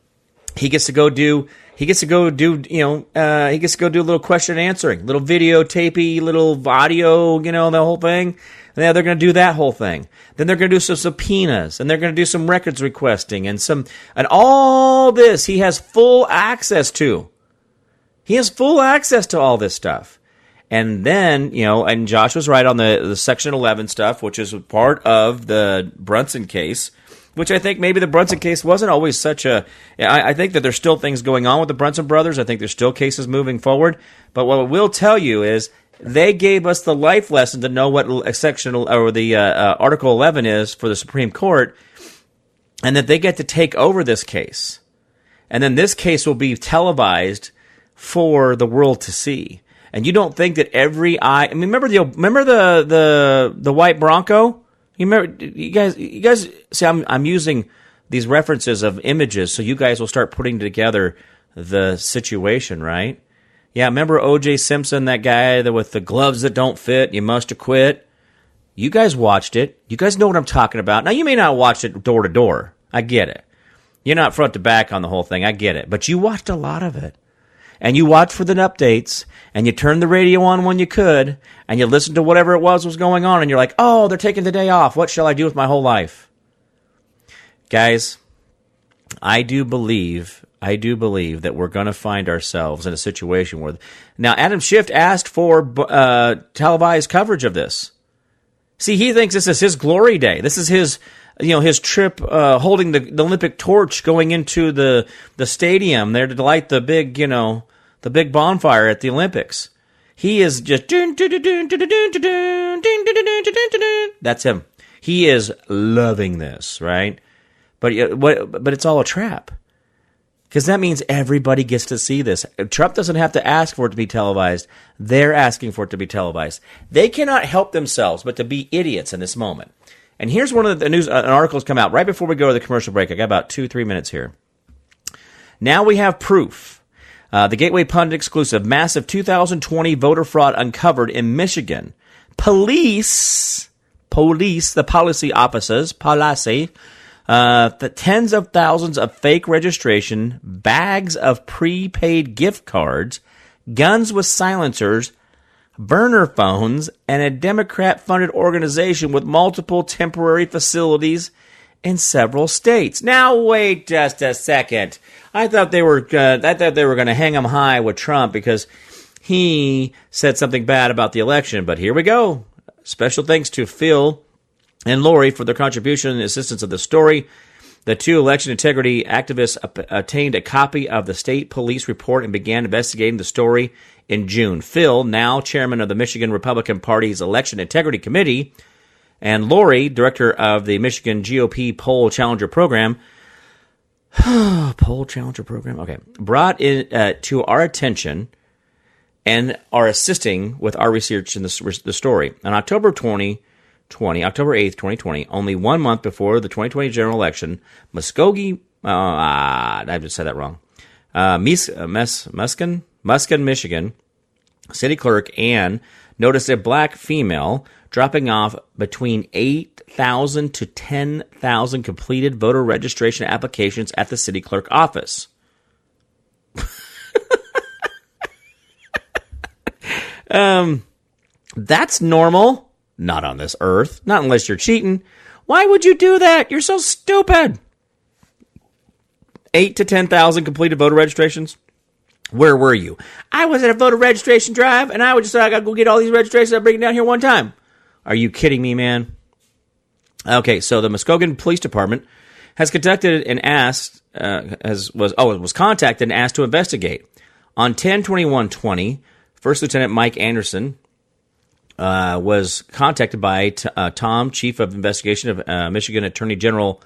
[0.56, 3.72] he gets to go do he gets to go do you know uh, he gets
[3.72, 7.96] to go do a little question answering little videotapey little audio you know the whole
[7.96, 8.36] thing.
[8.76, 10.08] And yeah, they're going to do that whole thing.
[10.36, 13.46] Then they're going to do some subpoenas and they're going to do some records requesting
[13.46, 17.28] and some and all this he has full access to.
[18.22, 20.18] He has full access to all this stuff.
[20.70, 24.38] And then you know and josh was right on the, the section 11 stuff which
[24.38, 26.92] is part of the brunson case
[27.34, 29.64] which I think maybe the Brunson case wasn't always such a.
[29.98, 32.38] I, I think that there's still things going on with the Brunson brothers.
[32.38, 33.98] I think there's still cases moving forward.
[34.34, 37.88] But what I will tell you is they gave us the life lesson to know
[37.88, 41.76] what section or the uh, uh, Article 11 is for the Supreme Court,
[42.82, 44.80] and that they get to take over this case,
[45.48, 47.50] and then this case will be televised
[47.94, 49.60] for the world to see.
[49.92, 51.46] And you don't think that every eye?
[51.46, 54.62] I mean, remember the remember the the the white Bronco?
[55.00, 57.70] You remember, you guys, you guys see, I'm, I'm using
[58.10, 61.16] these references of images so you guys will start putting together
[61.54, 63.18] the situation, right?
[63.74, 64.58] Yeah, remember O.J.
[64.58, 68.06] Simpson, that guy with the gloves that don't fit, you must have quit.
[68.74, 69.82] You guys watched it.
[69.88, 71.04] You guys know what I'm talking about.
[71.04, 72.74] Now, you may not watch it door to door.
[72.92, 73.42] I get it.
[74.04, 75.46] You're not front to back on the whole thing.
[75.46, 75.88] I get it.
[75.88, 77.14] But you watched a lot of it
[77.80, 81.38] and you watch for the updates and you turn the radio on when you could
[81.66, 84.18] and you listen to whatever it was was going on and you're like, oh, they're
[84.18, 84.96] taking the day off.
[84.96, 86.28] What shall I do with my whole life?
[87.70, 88.18] Guys,
[89.22, 93.60] I do believe, I do believe that we're going to find ourselves in a situation
[93.60, 93.78] where
[94.18, 97.92] now Adam Schiff asked for uh, televised coverage of this.
[98.78, 100.40] See, he thinks this is his glory day.
[100.40, 100.98] This is his
[101.40, 106.12] you know his trip uh, holding the, the, Olympic torch going into the the stadium
[106.12, 107.64] there to light the big you know
[108.02, 109.70] the big bonfire at the Olympics.
[110.14, 110.88] He is just
[114.20, 114.64] that's him.
[115.00, 117.18] He is loving this, right?
[117.80, 118.20] But
[118.62, 119.50] but it's all a trap.
[120.50, 122.44] Because that means everybody gets to see this.
[122.70, 124.66] Trump doesn't have to ask for it to be televised.
[124.98, 126.60] They're asking for it to be televised.
[126.90, 129.72] They cannot help themselves but to be idiots in this moment.
[130.20, 132.48] And here's one of the news uh, an articles come out right before we go
[132.48, 133.10] to the commercial break.
[133.10, 134.34] I got about two three minutes here.
[135.58, 136.82] Now we have proof.
[137.32, 141.94] Uh, the Gateway Pundit exclusive massive 2020 voter fraud uncovered in Michigan.
[142.36, 143.70] Police,
[144.10, 146.68] police, the policy officers, policy,
[147.26, 153.20] uh, the tens of thousands of fake registration, bags of prepaid gift cards,
[153.72, 155.12] guns with silencers,
[155.80, 161.30] burner phones, and a Democrat funded organization with multiple temporary facilities
[161.82, 163.02] in several states.
[163.02, 164.98] Now, wait just a second.
[165.32, 167.96] I thought they were, uh, I thought they were going to hang him high with
[167.96, 168.66] Trump because
[169.22, 171.64] he said something bad about the election.
[171.64, 172.44] But here we go.
[172.84, 174.22] Special thanks to Phil
[174.84, 177.26] and Lori for their contribution and assistance of the story.
[177.84, 182.64] The two election integrity activists obtained a copy of the state police report and began
[182.64, 183.72] investigating the story
[184.08, 184.60] in June.
[184.60, 188.52] Phil, now chairman of the Michigan Republican Party's Election Integrity Committee,
[189.20, 192.98] and Lori, director of the Michigan GOP Poll Challenger Program,
[194.12, 198.28] Poll Challenger Program, okay, brought in uh, to our attention
[199.24, 202.34] and are assisting with our research in the, the story.
[202.44, 202.92] On October
[203.90, 207.60] 2020, October 8th, 2020, only one month before the 2020 general election,
[207.94, 210.58] Muskogee, uh, I just said that wrong,
[211.14, 213.92] uh, uh, Muskin, Muskin, Michigan,
[214.72, 215.80] city clerk Ann
[216.18, 224.08] noticed a black female dropping off between 8,000 to 10,000 completed voter registration applications at
[224.08, 225.28] the city clerk office.
[230.30, 230.84] um,
[231.56, 232.69] that's normal.
[233.00, 234.02] Not on this earth.
[234.04, 235.02] Not unless you're cheating.
[235.46, 236.50] Why would you do that?
[236.50, 237.58] You're so stupid.
[239.54, 241.56] Eight to 10,000 completed voter registrations.
[242.30, 242.98] Where were you?
[243.32, 245.74] I was at a voter registration drive, and I would just like, I gotta go
[245.74, 246.52] get all these registrations.
[246.52, 247.54] I bring it down here one time.
[248.04, 249.16] Are you kidding me, man?
[250.26, 252.06] Okay, so the Muskogee Police Department
[252.56, 257.06] has conducted and asked uh, has was oh was contacted and asked to investigate
[257.56, 259.00] on 10-21-20,
[259.34, 260.78] First Lieutenant Mike Anderson
[261.80, 266.82] uh, was contacted by t- uh, Tom, Chief of Investigation of uh, Michigan Attorney General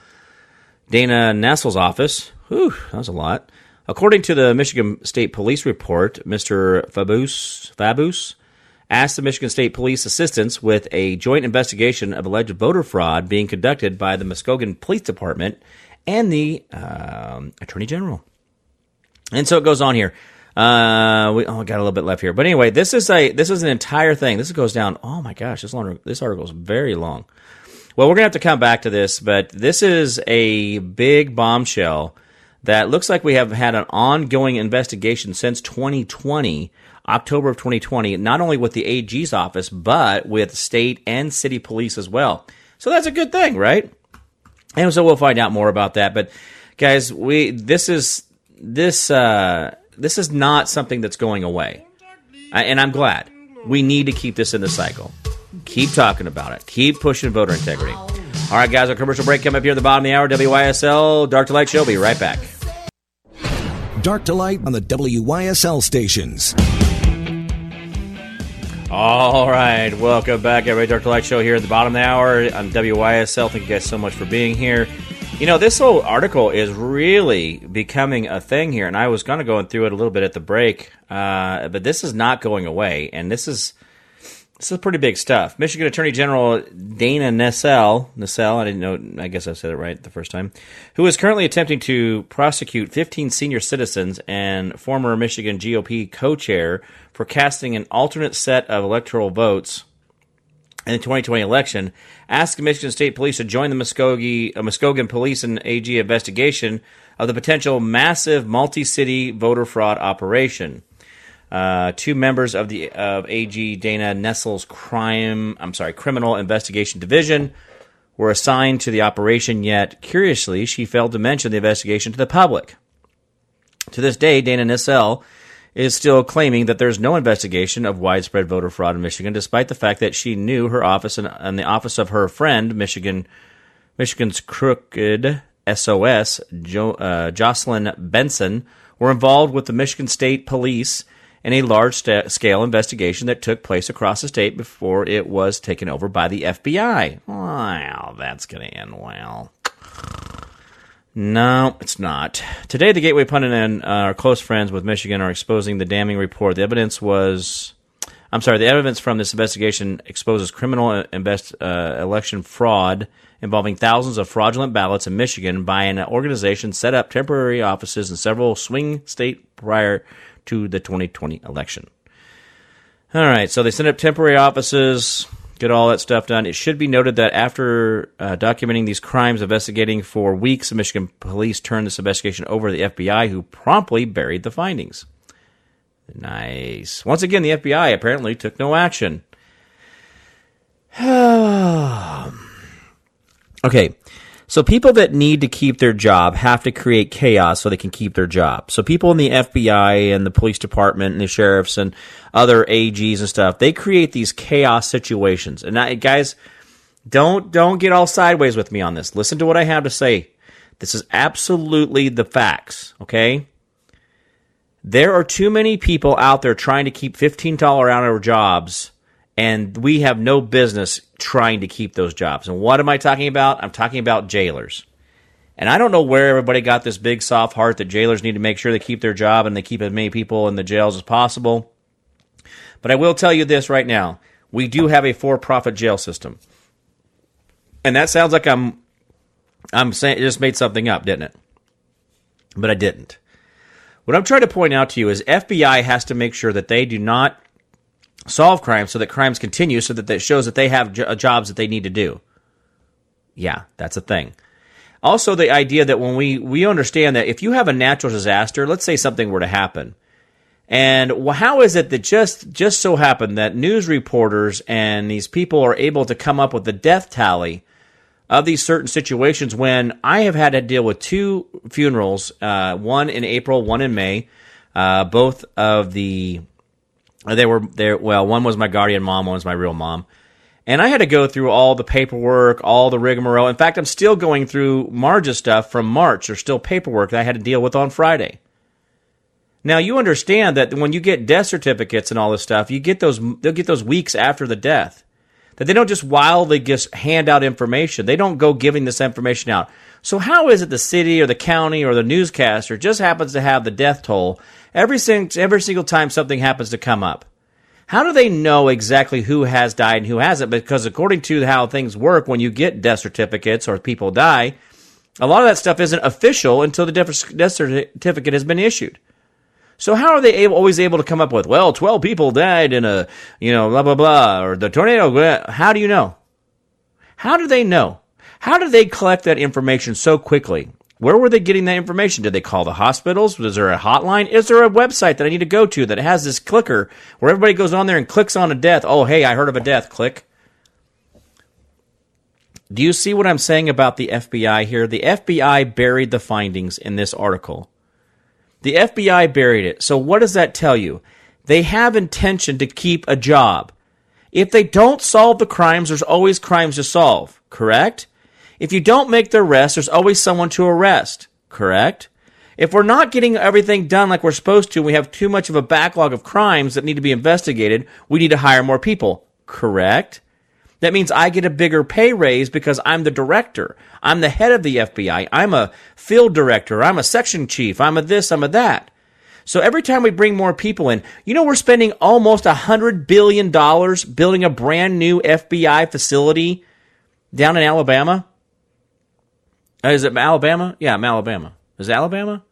[0.89, 2.31] Dana Nessel's office.
[2.49, 3.51] Whew, that was a lot.
[3.89, 6.89] According to the Michigan State Police report, Mr.
[6.91, 8.37] Fabus, Fabus
[8.89, 13.49] asked the Michigan State Police assistance with a joint investigation of alleged voter fraud being
[13.49, 15.61] conducted by the Muskogee Police Department
[16.07, 18.25] and the um, Attorney General.
[19.33, 20.15] And so it goes on here.
[20.57, 23.51] Uh, we oh, got a little bit left here, but anyway, this is a this
[23.51, 24.39] is an entire thing.
[24.39, 24.99] This goes down.
[25.03, 27.25] Oh my gosh, this long, this article is very long.
[27.97, 32.15] Well, we're gonna have to come back to this, but this is a big bombshell
[32.63, 36.73] that looks like we have had an ongoing investigation since 2020,
[37.09, 41.99] October of 2020, not only with the AG's office, but with state and city police
[41.99, 42.47] as well.
[42.79, 43.93] So that's a good thing, right?
[44.77, 46.15] And so we'll find out more about that.
[46.15, 46.31] But
[46.77, 48.23] guys, we this is
[48.57, 51.87] this uh, this is not something that's going away,
[52.53, 53.31] I, and I'm glad.
[53.67, 55.13] We need to keep this in the cycle.
[55.65, 56.67] Keep talking about it.
[56.67, 57.95] Keep pushing voter integrity.
[57.95, 60.29] All right, guys, our commercial break coming up here at the bottom of the hour.
[60.29, 61.85] WYSL Dark to Light Show.
[61.85, 62.39] Be right back.
[64.03, 66.55] Dark to Light on the WYSL stations.
[68.91, 70.87] All right, welcome back, everybody.
[70.87, 73.51] Dark to Light Show here at the bottom of the hour on WYSL.
[73.51, 74.87] Thank you guys so much for being here.
[75.41, 79.41] You know, this whole article is really becoming a thing here, and I was kind
[79.41, 82.41] of going through it a little bit at the break, uh, but this is not
[82.41, 83.75] going away, and this is
[84.59, 85.59] this is pretty big stuff.
[85.59, 90.01] Michigan Attorney General Dana Nessel, Nessel, I didn't know, I guess I said it right
[90.01, 90.53] the first time,
[90.95, 96.81] who is currently attempting to prosecute 15 senior citizens and former Michigan GOP co chair
[97.13, 99.85] for casting an alternate set of electoral votes
[100.87, 101.93] in the 2020 election,
[102.29, 106.81] asked Michigan State Police to join the Muskogee, uh, Muskogee Police and AG investigation
[107.19, 110.83] of the potential massive multi city voter fraud operation.
[111.51, 117.53] Uh, two members of the of AG Dana Nessel's crime, I'm sorry, criminal investigation division
[118.17, 119.63] were assigned to the operation.
[119.63, 122.77] Yet, curiously, she failed to mention the investigation to the public.
[123.93, 125.23] To this day, Dana Nessel
[125.75, 129.75] is still claiming that there's no investigation of widespread voter fraud in Michigan, despite the
[129.75, 133.27] fact that she knew her office and, and the office of her friend, Michigan,
[133.99, 138.65] Michigan's crooked SOS, jo, uh, Jocelyn Benson,
[138.99, 141.05] were involved with the Michigan State Police
[141.43, 145.61] in a large st- scale investigation that took place across the state before it was
[145.61, 147.21] taken over by the FBI.
[147.27, 149.53] Well, that's going to end well.
[151.15, 152.43] No, it's not.
[152.67, 156.19] Today, the Gateway Pundit and uh, our close friends with Michigan are exposing the damning
[156.19, 156.57] report.
[156.57, 157.75] The evidence was.
[158.33, 163.07] I'm sorry, the evidence from this investigation exposes criminal invest, uh, election fraud
[163.41, 168.17] involving thousands of fraudulent ballots in Michigan by an organization set up temporary offices in
[168.17, 170.05] several swing states prior
[170.47, 171.87] to the 2020 election.
[173.15, 176.47] All right, so they set up temporary offices, get all that stuff done.
[176.47, 181.11] It should be noted that after uh, documenting these crimes, investigating for weeks, the Michigan
[181.21, 185.07] police turned this investigation over to the FBI, who promptly buried the findings.
[186.15, 187.05] Nice.
[187.05, 189.23] Once again, the FBI apparently took no action.
[193.65, 193.95] okay.
[194.47, 197.91] So people that need to keep their job have to create chaos so they can
[197.91, 198.71] keep their job.
[198.71, 201.95] So people in the FBI and the police department and the sheriffs and
[202.35, 205.63] other AGs and stuff, they create these chaos situations.
[205.63, 206.37] And I, guys,
[207.09, 209.17] don't don't get all sideways with me on this.
[209.17, 210.31] Listen to what I have to say.
[210.79, 213.47] This is absolutely the facts, okay?
[214.83, 218.91] There are too many people out there trying to keep $15 hour jobs,
[219.37, 222.49] and we have no business trying to keep those jobs.
[222.49, 223.63] And what am I talking about?
[223.63, 224.85] I'm talking about jailers.
[225.57, 228.41] And I don't know where everybody got this big soft heart that jailers need to
[228.41, 230.97] make sure they keep their job and they keep as many people in the jails
[230.97, 231.73] as possible.
[232.83, 234.19] But I will tell you this right now.
[234.51, 236.39] We do have a for-profit jail system.
[237.85, 238.79] And that sounds like I'm
[239.73, 241.37] I'm saying just made something up, didn't it?
[242.57, 243.19] But I didn't.
[244.05, 246.69] What I'm trying to point out to you is FBI has to make sure that
[246.69, 247.41] they do not
[248.27, 251.49] solve crimes so that crimes continue so that it shows that they have jo- jobs
[251.49, 252.21] that they need to do.
[253.35, 254.35] Yeah, that's a thing.
[255.03, 258.67] Also, the idea that when we, we understand that if you have a natural disaster,
[258.67, 259.95] let's say something were to happen,
[260.67, 265.61] and how is it that just just so happened that news reporters and these people
[265.61, 267.63] are able to come up with the death tally
[268.31, 273.11] of these certain situations when I have had to deal with two funerals, uh, one
[273.11, 274.29] in April, one in May.
[274.75, 276.41] Uh, both of the
[277.27, 277.97] they were there.
[277.97, 280.07] Well, one was my guardian mom, one was my real mom,
[280.67, 283.49] and I had to go through all the paperwork, all the rigmarole.
[283.49, 286.27] In fact, I'm still going through Marge's stuff from March.
[286.27, 288.41] There's still paperwork that I had to deal with on Friday.
[289.67, 293.01] Now you understand that when you get death certificates and all this stuff, you get
[293.01, 295.05] those they'll get those weeks after the death
[295.57, 298.07] that they don't just wildly just hand out information.
[298.07, 299.71] They don't go giving this information out.
[300.05, 303.41] So how is it the city or the county or the newscaster just happens to
[303.41, 304.39] have the death toll
[304.75, 307.25] every single, every single time something happens to come up?
[307.87, 310.51] How do they know exactly who has died and who hasn't?
[310.51, 314.57] Because according to how things work, when you get death certificates or people die,
[315.21, 318.99] a lot of that stuff isn't official until the death certificate has been issued.
[319.79, 322.75] So how are they able, always able to come up with, well, 12 people died
[322.75, 323.09] in a,
[323.41, 325.51] you know, blah, blah, blah, or the tornado?
[325.51, 326.17] How do you know?
[327.17, 328.01] How do they know?
[328.45, 330.69] How did they collect that information so quickly?
[330.99, 332.25] Where were they getting that information?
[332.25, 333.39] Did they call the hospitals?
[333.39, 334.29] Was there a hotline?
[334.29, 337.31] Is there a website that I need to go to that has this clicker where
[337.31, 338.85] everybody goes on there and clicks on a death?
[338.87, 339.89] Oh, hey, I heard of a death.
[339.89, 340.27] Click.
[342.71, 344.87] Do you see what I'm saying about the FBI here?
[344.87, 347.71] The FBI buried the findings in this article.
[348.61, 349.83] The FBI buried it.
[349.83, 351.01] So what does that tell you?
[351.47, 353.73] They have intention to keep a job.
[354.33, 358.07] If they don't solve the crimes, there's always crimes to solve, correct?
[358.65, 362.09] If you don't make the arrest, there's always someone to arrest, correct?
[362.57, 365.55] If we're not getting everything done like we're supposed to, we have too much of
[365.55, 369.27] a backlog of crimes that need to be investigated, we need to hire more people,
[369.45, 370.23] correct?
[370.81, 373.77] That means I get a bigger pay raise because I'm the director.
[374.03, 375.29] I'm the head of the FBI.
[375.31, 376.83] I'm a field director.
[376.83, 377.83] I'm a section chief.
[377.83, 378.33] I'm a this.
[378.33, 378.91] I'm a that.
[379.45, 383.07] So every time we bring more people in, you know, we're spending almost a hundred
[383.07, 386.65] billion dollars building a brand new FBI facility
[387.35, 388.25] down in Alabama.
[389.85, 390.77] Uh, is it Alabama?
[390.81, 391.53] Yeah, I'm Alabama.
[391.79, 392.43] Is it Alabama?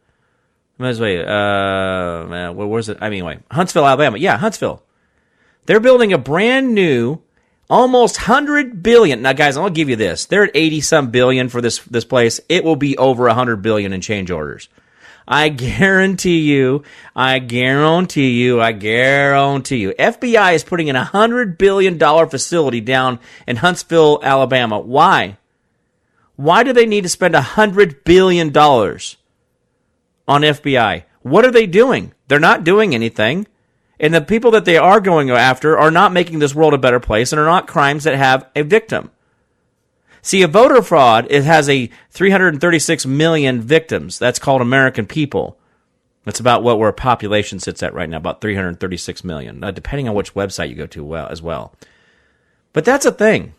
[0.77, 2.97] Wait, uh, where's it?
[2.99, 4.17] I mean, anyway, Huntsville, Alabama.
[4.17, 4.83] Yeah, Huntsville.
[5.65, 7.21] They're building a brand new
[7.69, 9.21] Almost 100 billion.
[9.21, 10.25] Now, guys, I'll give you this.
[10.25, 12.41] They're at 80 some billion for this, this place.
[12.49, 14.67] It will be over 100 billion in change orders.
[15.25, 16.83] I guarantee you,
[17.15, 19.93] I guarantee you, I guarantee you.
[19.93, 21.97] FBI is putting in a $100 billion
[22.29, 24.77] facility down in Huntsville, Alabama.
[24.77, 25.37] Why?
[26.35, 29.15] Why do they need to spend a $100 billion on
[30.27, 31.03] FBI?
[31.21, 32.13] What are they doing?
[32.27, 33.47] They're not doing anything.
[33.99, 36.99] And the people that they are going after are not making this world a better
[36.99, 39.11] place and are not crimes that have a victim.
[40.21, 44.17] See, a voter fraud, it has a 336 million victims.
[44.17, 45.59] That's called American people.
[46.25, 50.33] That's about what our population sits at right now, about 336 million, depending on which
[50.33, 51.75] website you go to well, as well.
[52.71, 53.53] But that's a thing.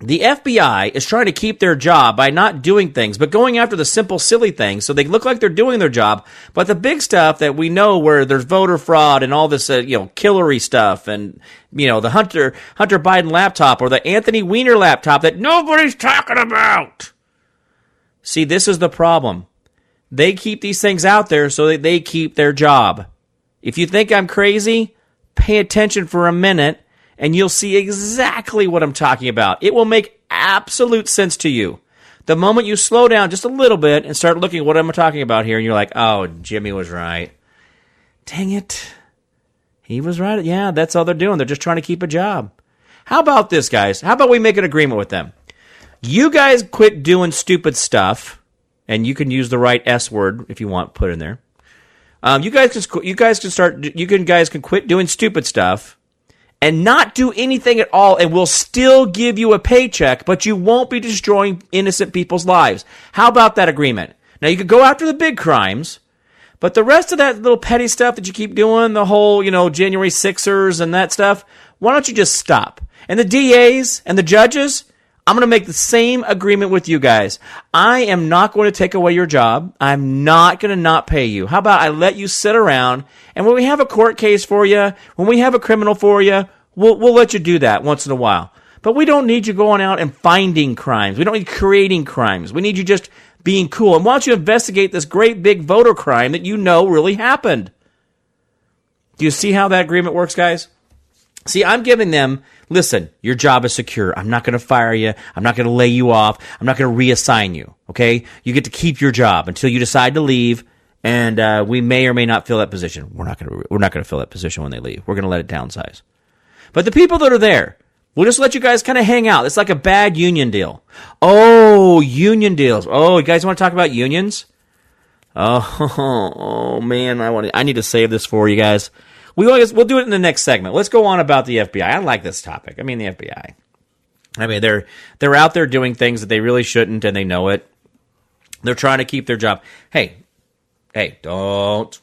[0.00, 3.74] The FBI is trying to keep their job by not doing things, but going after
[3.74, 6.24] the simple, silly things so they look like they're doing their job.
[6.54, 9.78] But the big stuff that we know where there's voter fraud and all this, uh,
[9.78, 11.40] you know, killery stuff and,
[11.72, 16.38] you know, the Hunter, Hunter Biden laptop or the Anthony Weiner laptop that nobody's talking
[16.38, 17.12] about.
[18.22, 19.46] See, this is the problem.
[20.12, 23.06] They keep these things out there so that they keep their job.
[23.62, 24.94] If you think I'm crazy,
[25.34, 26.80] pay attention for a minute
[27.18, 29.62] and you'll see exactly what I'm talking about.
[29.62, 31.80] It will make absolute sense to you.
[32.26, 34.90] The moment you slow down just a little bit and start looking at what I'm
[34.92, 37.32] talking about here, and you're like, oh, Jimmy was right.
[38.26, 38.92] Dang it.
[39.82, 40.44] He was right.
[40.44, 41.38] Yeah, that's all they're doing.
[41.38, 42.52] They're just trying to keep a job.
[43.06, 44.02] How about this, guys?
[44.02, 45.32] How about we make an agreement with them?
[46.02, 48.40] You guys quit doing stupid stuff,
[48.86, 51.40] and you can use the right S word if you want, put in there.
[52.22, 55.46] Um, you guys can you guys can start you can guys can quit doing stupid
[55.46, 55.97] stuff
[56.60, 60.56] and not do anything at all and we'll still give you a paycheck, but you
[60.56, 62.84] won't be destroying innocent people's lives.
[63.12, 64.14] How about that agreement?
[64.40, 66.00] Now you could go after the big crimes,
[66.60, 69.50] but the rest of that little petty stuff that you keep doing, the whole, you
[69.50, 71.44] know, January Sixers and that stuff,
[71.78, 72.80] why don't you just stop?
[73.08, 74.84] And the DAs and the judges,
[75.28, 77.38] I'm going to make the same agreement with you guys.
[77.74, 79.74] I am not going to take away your job.
[79.78, 81.46] I'm not going to not pay you.
[81.46, 84.64] How about I let you sit around and when we have a court case for
[84.64, 88.06] you, when we have a criminal for you, we'll, we'll let you do that once
[88.06, 88.54] in a while.
[88.80, 91.18] But we don't need you going out and finding crimes.
[91.18, 92.50] We don't need creating crimes.
[92.50, 93.10] We need you just
[93.44, 93.96] being cool.
[93.96, 97.70] And why don't you investigate this great big voter crime that you know really happened?
[99.18, 100.68] Do you see how that agreement works, guys?
[101.46, 104.16] See, I'm giving them, listen, your job is secure.
[104.18, 105.14] I'm not going to fire you.
[105.34, 106.38] I'm not going to lay you off.
[106.60, 107.74] I'm not going to reassign you.
[107.90, 108.24] Okay?
[108.44, 110.64] You get to keep your job until you decide to leave.
[111.04, 113.10] And uh, we may or may not fill that position.
[113.14, 113.66] We're not going to.
[113.70, 115.02] We're not going to fill that position when they leave.
[115.06, 116.02] We're going to let it downsize.
[116.72, 117.78] But the people that are there,
[118.14, 119.46] we'll just let you guys kind of hang out.
[119.46, 120.82] It's like a bad union deal.
[121.22, 122.86] Oh, union deals.
[122.90, 124.46] Oh, you guys want to talk about unions?
[125.36, 125.94] Oh,
[126.36, 127.46] oh man, I want.
[127.46, 128.90] To, I need to save this for you guys.
[129.38, 130.74] We always, we'll do it in the next segment.
[130.74, 131.80] Let's go on about the FBI.
[131.80, 132.74] I like this topic.
[132.80, 133.54] I mean, the FBI.
[134.36, 134.88] I mean, they're
[135.20, 137.64] they're out there doing things that they really shouldn't, and they know it.
[138.64, 139.62] They're trying to keep their job.
[139.90, 140.16] Hey,
[140.92, 141.96] hey, don't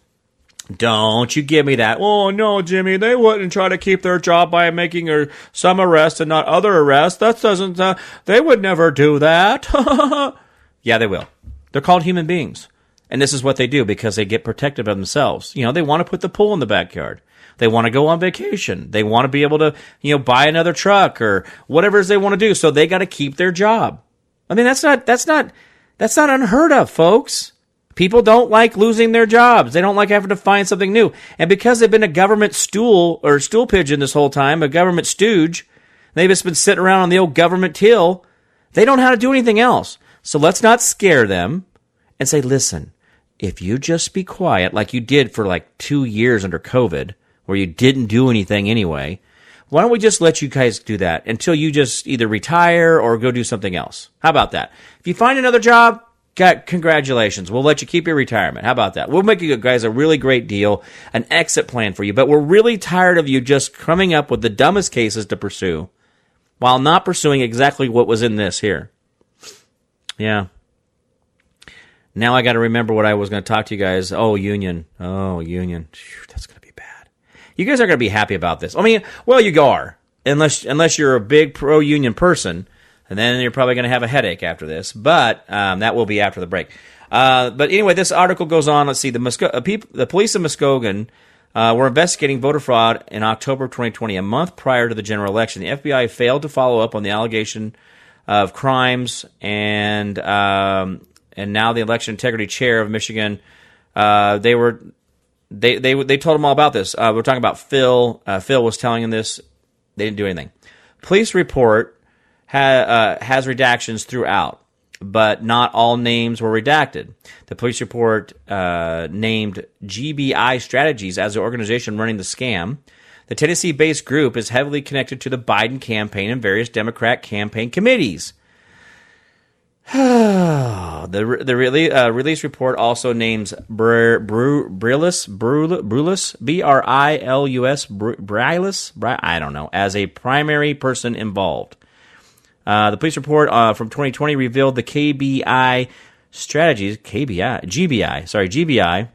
[0.77, 1.97] don't you give me that.
[1.99, 6.21] Oh no, Jimmy, they wouldn't try to keep their job by making or some arrests
[6.21, 7.19] and not other arrests.
[7.19, 7.77] That doesn't.
[7.77, 9.67] Uh, they would never do that.
[10.83, 11.27] yeah, they will.
[11.73, 12.69] They're called human beings.
[13.09, 15.55] And this is what they do because they get protective of themselves.
[15.55, 17.21] You know, they want to put the pool in the backyard.
[17.57, 18.91] They want to go on vacation.
[18.91, 22.07] They want to be able to, you know, buy another truck or whatever it is
[22.07, 22.53] they want to do.
[22.53, 24.01] So they got to keep their job.
[24.49, 25.51] I mean, that's not, that's not,
[25.97, 27.53] that's not unheard of, folks.
[27.95, 29.71] People don't like losing their jobs.
[29.71, 31.13] They don't like having to find something new.
[31.39, 35.07] And because they've been a government stool or stool pigeon this whole time, a government
[35.07, 35.65] stooge,
[36.13, 38.25] they've just been sitting around on the old government till,
[38.73, 39.97] they don't know how to do anything else.
[40.21, 41.65] So let's not scare them
[42.19, 42.91] and say, listen,
[43.39, 47.13] if you just be quiet like you did for like two years under COVID,
[47.45, 49.19] where you didn't do anything anyway,
[49.69, 53.17] why don't we just let you guys do that until you just either retire or
[53.17, 54.09] go do something else?
[54.19, 54.71] How about that?
[54.99, 56.01] If you find another job,
[56.35, 57.49] congratulations.
[57.51, 58.65] We'll let you keep your retirement.
[58.65, 59.09] How about that?
[59.09, 62.13] We'll make you guys a really great deal, an exit plan for you.
[62.13, 65.89] But we're really tired of you just coming up with the dumbest cases to pursue
[66.59, 68.91] while not pursuing exactly what was in this here.
[70.17, 70.47] Yeah.
[72.15, 74.13] Now I got to remember what I was going to talk to you guys.
[74.13, 74.85] Oh, union.
[74.99, 75.89] Oh, union.
[76.29, 77.09] that's going to be bad.
[77.57, 78.75] You guys are going to be happy about this.
[78.75, 82.67] I mean, well, you are, unless unless you're a big pro union person,
[83.09, 84.93] and then you're probably going to have a headache after this.
[84.93, 86.69] But um, that will be after the break.
[87.11, 88.87] Uh, but anyway, this article goes on.
[88.87, 89.09] Let's see.
[89.09, 91.09] The Musko- uh, people, the police of Muskegon
[91.53, 95.61] uh, were investigating voter fraud in October 2020, a month prior to the general election.
[95.61, 97.75] The FBI failed to follow up on the allegation
[98.27, 101.01] of crimes and um,
[101.35, 103.39] and now the election integrity chair of Michigan,
[103.95, 104.81] uh, they were
[105.51, 106.95] they they they told him all about this.
[106.95, 108.21] Uh, we're talking about Phil.
[108.25, 109.39] Uh, Phil was telling him this.
[109.95, 110.51] They didn't do anything.
[111.01, 112.01] Police report
[112.47, 114.63] ha, uh, has redactions throughout,
[114.99, 117.13] but not all names were redacted.
[117.45, 122.79] The police report uh, named GBI Strategies as the organization running the scam.
[123.27, 127.71] The Tennessee based group is heavily connected to the Biden campaign and various Democrat campaign
[127.71, 128.33] committees.
[129.93, 137.47] the the uh, release report also names Br- Br- Brilus Brulus B R I L
[137.47, 141.77] U S Brilus I don't know as a primary person involved.
[142.65, 145.87] Uh, the police report uh, from 2020 revealed the KBI
[146.31, 149.09] strategies KBI GBI sorry GBI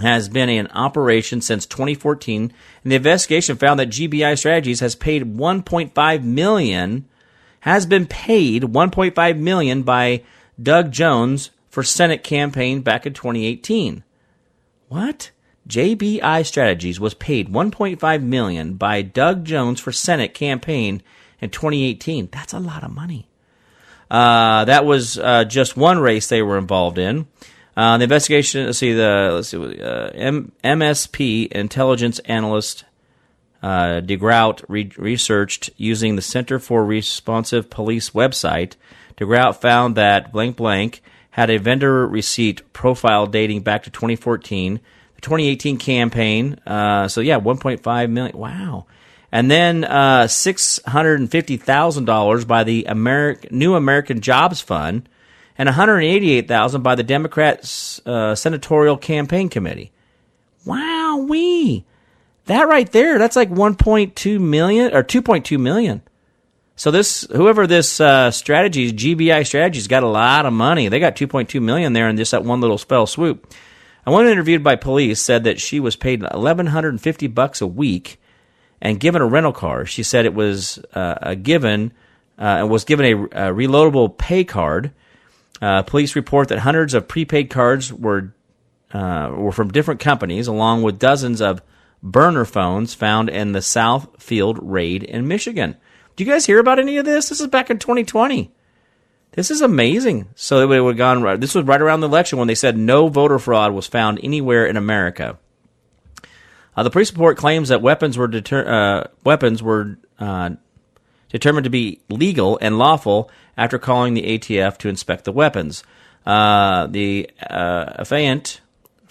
[0.00, 5.36] has been in operation since 2014, and the investigation found that GBI Strategies has paid
[5.36, 7.08] 1.5 million
[7.66, 10.22] has been paid 1.5 million by
[10.62, 14.04] Doug Jones for Senate campaign back in 2018.
[14.88, 15.32] What?
[15.68, 21.02] GBI Strategies was paid 1.5 million by Doug Jones for Senate campaign
[21.40, 22.28] in 2018.
[22.30, 23.28] That's a lot of money.
[24.08, 27.26] Uh, that was uh, just one race they were involved in.
[27.76, 28.66] Uh, the investigation.
[28.66, 32.84] Let's see the let's see uh, M- MSP intelligence analyst
[33.62, 34.00] uh,
[34.68, 38.74] re- researched using the Center for Responsive Politics website.
[39.16, 44.80] DeGrout found that blank blank had a vendor receipt profile dating back to 2014
[45.16, 46.60] the 2018 campaign.
[46.66, 48.38] Uh, so yeah, 1.5 million.
[48.38, 48.86] Wow.
[49.32, 52.86] And then uh, $650,000 by the
[53.50, 55.08] New American Jobs Fund
[55.58, 59.90] and 188,000 by the Democrats uh, Senatorial Campaign Committee.
[60.64, 61.84] Wow, we
[62.46, 66.02] that right there, that's like 1.2 million or 2.2 million.
[66.76, 70.88] So this whoever this uh, strategy GBI strategy's got a lot of money.
[70.88, 73.52] They got 2.2 million there in just that one little spell swoop.
[74.04, 78.20] And one interviewed by police said that she was paid 1150 bucks a week
[78.80, 79.86] and given a rental car.
[79.86, 81.92] She said it was uh, a given
[82.38, 84.92] uh, and was given a, a reloadable pay card.
[85.62, 88.34] Uh, police report that hundreds of prepaid cards were
[88.92, 91.62] uh, were from different companies, along with dozens of
[92.02, 95.76] burner phones found in the Southfield raid in Michigan.
[96.14, 97.28] Do you guys hear about any of this?
[97.28, 98.50] This is back in 2020.
[99.32, 100.28] This is amazing.
[100.34, 101.22] So it would have gone.
[101.22, 101.38] right.
[101.38, 104.66] This was right around the election when they said no voter fraud was found anywhere
[104.66, 105.38] in America.
[106.74, 110.50] Uh, the police report claims that weapons were deter- uh, weapons were uh,
[111.28, 115.84] determined to be legal and lawful after calling the ATF to inspect the weapons.
[116.24, 118.60] Uh, the uh, affiant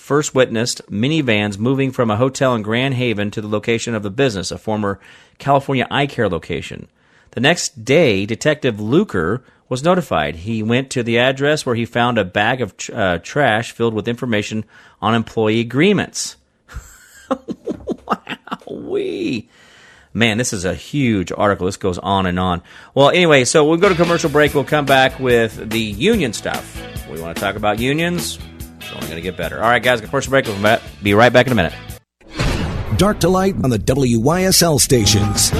[0.05, 4.11] first witnessed minivans moving from a hotel in Grand Haven to the location of the
[4.11, 4.99] business, a former
[5.39, 6.87] California eye care location.
[7.31, 10.35] The next day, Detective Luker was notified.
[10.35, 14.07] He went to the address where he found a bag of uh, trash filled with
[14.07, 14.63] information
[15.01, 16.35] on employee agreements.
[18.07, 19.49] wow, we.
[20.13, 21.65] Man, this is a huge article.
[21.65, 22.61] This goes on and on.
[22.93, 24.53] Well, anyway, so we'll go to commercial break.
[24.53, 26.79] We'll come back with the union stuff.
[27.09, 28.37] We want to talk about unions.
[28.85, 29.55] It's only going to get better.
[29.63, 30.45] All right, guys, commercial break.
[30.45, 31.73] We'll be right back in a minute.
[32.97, 35.51] Dark to light on the WYSL stations.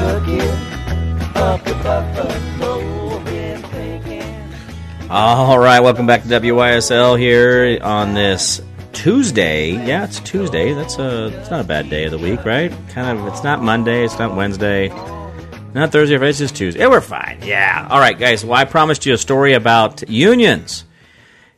[5.09, 8.61] All right, welcome back to WYSL here on this
[8.93, 9.71] Tuesday.
[9.71, 10.73] Yeah, it's Tuesday.
[10.73, 12.71] That's a it's not a bad day of the week, right?
[12.89, 13.28] Kind of.
[13.28, 14.05] It's not Monday.
[14.05, 14.89] It's not Wednesday.
[15.73, 16.15] Not Thursday.
[16.15, 16.80] It's just Tuesday.
[16.80, 17.39] Yeah, we're fine.
[17.43, 17.88] Yeah.
[17.89, 18.45] All right, guys.
[18.45, 20.86] Well, I promised you a story about unions.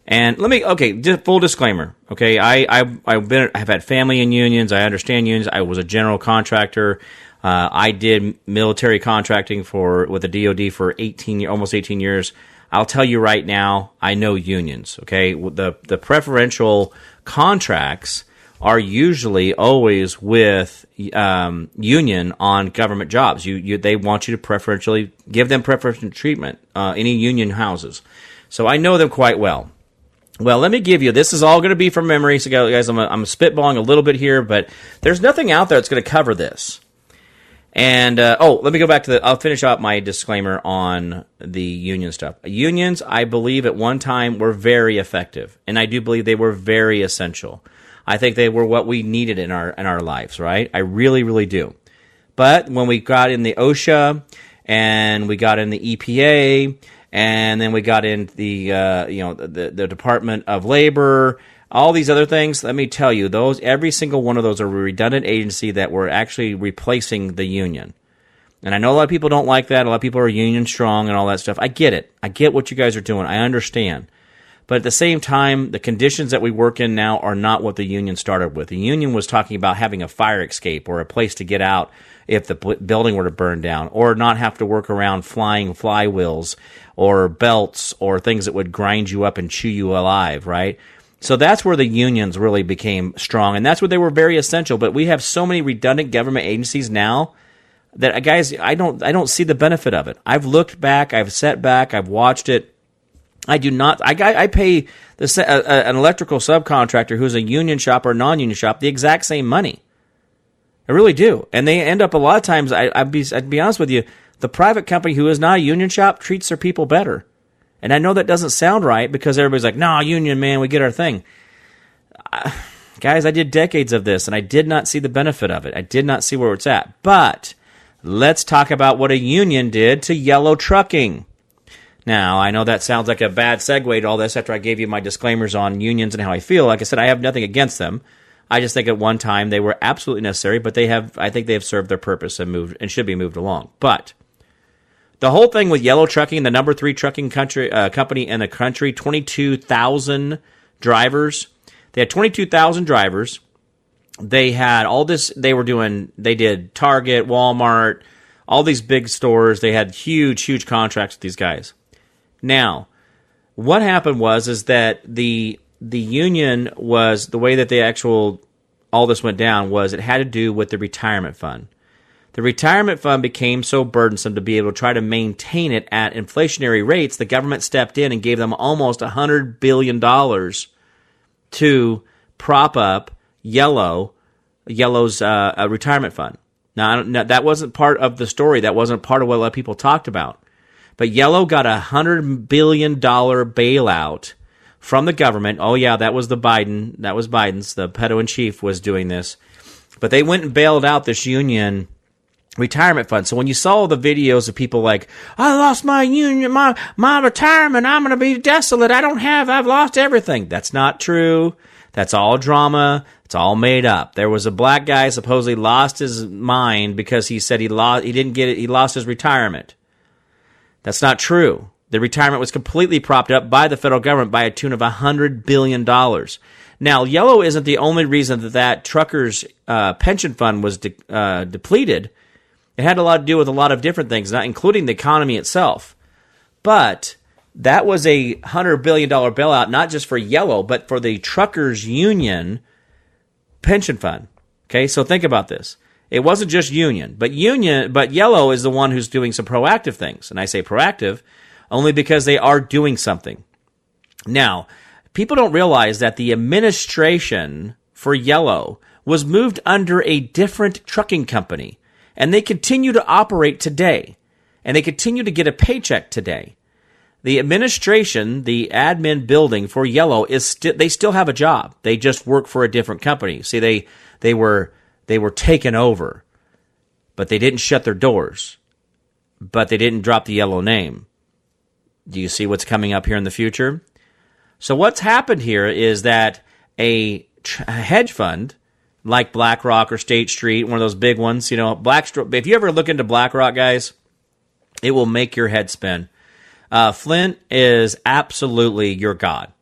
[0.08, 1.94] And let me okay, full disclaimer.
[2.10, 4.72] Okay, I I I've been I've had family in unions.
[4.72, 5.50] I understand unions.
[5.52, 7.02] I was a general contractor.
[7.44, 12.32] Uh, I did military contracting for with the DoD for eighteen almost eighteen years.
[12.72, 14.98] I'll tell you right now, I know unions.
[15.04, 16.94] Okay, the the preferential
[17.26, 18.24] contracts
[18.62, 23.46] are usually always with um, union on government jobs.
[23.46, 26.60] You, you, they want you to preferentially give them preferential treatment.
[26.76, 28.02] Uh, any union houses,
[28.50, 29.70] so I know them quite well.
[30.40, 31.12] Well, let me give you.
[31.12, 32.38] This is all going to be from memory.
[32.38, 34.70] So, guys, I'm, I'm spitballing a little bit here, but
[35.02, 36.80] there's nothing out there that's going to cover this.
[37.74, 39.26] And uh, oh, let me go back to the.
[39.26, 42.36] I'll finish up my disclaimer on the union stuff.
[42.44, 46.54] Unions, I believe, at one time were very effective, and I do believe they were
[46.54, 47.64] very essential.
[48.06, 50.40] I think they were what we needed in our in our lives.
[50.40, 50.72] Right?
[50.74, 51.76] I really, really do.
[52.36, 54.24] But when we got in the OSHA
[54.66, 56.78] and we got in the EPA
[57.18, 61.40] and then we got in the uh, you know the, the Department of Labor
[61.70, 64.66] all these other things, let me tell you, those every single one of those are
[64.68, 67.94] a redundant agency that were actually replacing the union.
[68.64, 69.86] And I know a lot of people don't like that.
[69.86, 71.60] A lot of people are union strong and all that stuff.
[71.60, 72.12] I get it.
[72.24, 73.26] I get what you guys are doing.
[73.26, 74.08] I understand.
[74.66, 77.76] But at the same time, the conditions that we work in now are not what
[77.76, 78.70] the union started with.
[78.70, 81.92] The union was talking about having a fire escape or a place to get out
[82.28, 86.56] if the building were to burn down, or not have to work around flying flywheels
[86.96, 90.78] or belts or things that would grind you up and chew you alive, right?
[91.20, 94.78] So that's where the unions really became strong, and that's where they were very essential.
[94.78, 97.34] But we have so many redundant government agencies now
[97.96, 100.18] that uh, guys, I don't, I don't see the benefit of it.
[100.26, 102.74] I've looked back, I've sat back, I've watched it.
[103.48, 104.02] I do not.
[104.04, 108.56] I, I pay the, uh, uh, an electrical subcontractor who's a union shop or non-union
[108.56, 109.82] shop the exact same money.
[110.88, 112.72] I really do, and they end up a lot of times.
[112.72, 114.04] I, I'd be, I'd be honest with you.
[114.40, 117.26] The private company who is not a union shop treats their people better.
[117.82, 120.82] And I know that doesn't sound right because everybody's like, nah, union, man, we get
[120.82, 121.24] our thing.
[122.32, 122.52] Uh,
[123.00, 125.76] guys, I did decades of this and I did not see the benefit of it.
[125.76, 126.94] I did not see where it's at.
[127.04, 127.54] But
[128.04, 131.26] let's talk about what a union did to yellow trucking.
[132.06, 134.80] Now, I know that sounds like a bad segue to all this after I gave
[134.80, 136.66] you my disclaimers on unions and how I feel.
[136.66, 138.02] Like I said, I have nothing against them.
[138.50, 141.48] I just think at one time they were absolutely necessary, but they have, I think
[141.48, 143.72] they have served their purpose and moved and should be moved along.
[143.80, 144.14] But
[145.20, 148.48] the whole thing with Yellow Trucking, the number three trucking country uh, company in the
[148.48, 150.40] country, twenty two thousand
[150.80, 151.48] drivers.
[151.94, 153.40] They had twenty two thousand drivers.
[154.20, 155.32] They had all this.
[155.36, 156.12] They were doing.
[156.18, 158.02] They did Target, Walmart,
[158.48, 159.60] all these big stores.
[159.60, 161.74] They had huge, huge contracts with these guys.
[162.42, 162.88] Now,
[163.56, 168.42] what happened was is that the the union was the way that the actual
[168.92, 171.68] all this went down was it had to do with the retirement fund.
[172.34, 176.14] The retirement fund became so burdensome to be able to try to maintain it at
[176.14, 180.00] inflationary rates, the government stepped in and gave them almost $100 billion
[181.50, 182.04] to
[182.38, 183.12] prop up
[183.42, 184.14] Yellow,
[184.68, 186.38] Yellow's uh, uh, retirement fund.
[186.76, 188.62] Now, now, that wasn't part of the story.
[188.62, 190.44] That wasn't part of what a lot of people talked about.
[190.96, 194.34] But Yellow got a $100 billion bailout
[194.88, 195.60] from the government.
[195.62, 196.96] Oh, yeah, that was the Biden.
[197.00, 197.74] That was Biden's.
[197.74, 199.36] The pedo in chief was doing this.
[200.00, 201.90] But they went and bailed out this union
[202.58, 203.28] retirement fund.
[203.28, 207.20] So when you saw the videos of people like, I lost my union, my, my
[207.20, 208.90] retirement, I'm going to be desolate.
[208.90, 210.48] I don't have, I've lost everything.
[210.48, 211.58] That's not true.
[211.92, 213.04] That's all drama.
[213.26, 214.16] It's all made up.
[214.16, 218.14] There was a black guy supposedly lost his mind because he said he lost, he
[218.14, 219.76] didn't get it, he lost his retirement.
[220.84, 221.72] That's not true.
[221.90, 225.46] The retirement was completely propped up by the federal government by a tune of $100
[225.46, 225.86] billion.
[226.80, 231.46] Now, yellow isn't the only reason that that truckers' uh, pension fund was de- uh,
[231.46, 232.12] depleted.
[232.76, 234.94] It had a lot to do with a lot of different things, not including the
[234.94, 235.96] economy itself.
[236.62, 237.16] But
[237.56, 241.88] that was a hundred billion dollar bailout, not just for Yellow, but for the truckers
[241.88, 242.60] union
[243.62, 244.28] pension fund.
[244.70, 245.78] Okay, so think about this.
[246.12, 249.96] It wasn't just union, but union, but Yellow is the one who's doing some proactive
[249.96, 251.22] things, and I say proactive
[251.70, 253.44] only because they are doing something.
[254.26, 254.68] Now,
[255.14, 261.80] people don't realize that the administration for Yellow was moved under a different trucking company
[262.18, 264.18] and they continue to operate today,
[264.66, 266.56] and they continue to get a paycheck today.
[267.24, 271.76] The administration, the admin building for Yellow is they still have a job.
[271.84, 273.44] They just work for a different company.
[273.44, 273.88] See, they
[274.22, 274.74] they were
[275.08, 276.24] they were taken over,
[277.16, 278.58] but they didn't shut their doors.
[279.40, 281.06] But they didn't drop the Yellow name.
[282.10, 283.84] Do you see what's coming up here in the future?
[284.60, 286.42] So what's happened here is that
[286.80, 287.28] a,
[287.68, 288.56] a hedge fund
[289.04, 291.52] like BlackRock or State Street, one of those big ones.
[291.52, 292.10] You know, Black.
[292.16, 293.94] If you ever look into BlackRock, guys,
[294.84, 296.10] it will make your head spin.
[296.72, 299.54] Uh, Fink is absolutely your god.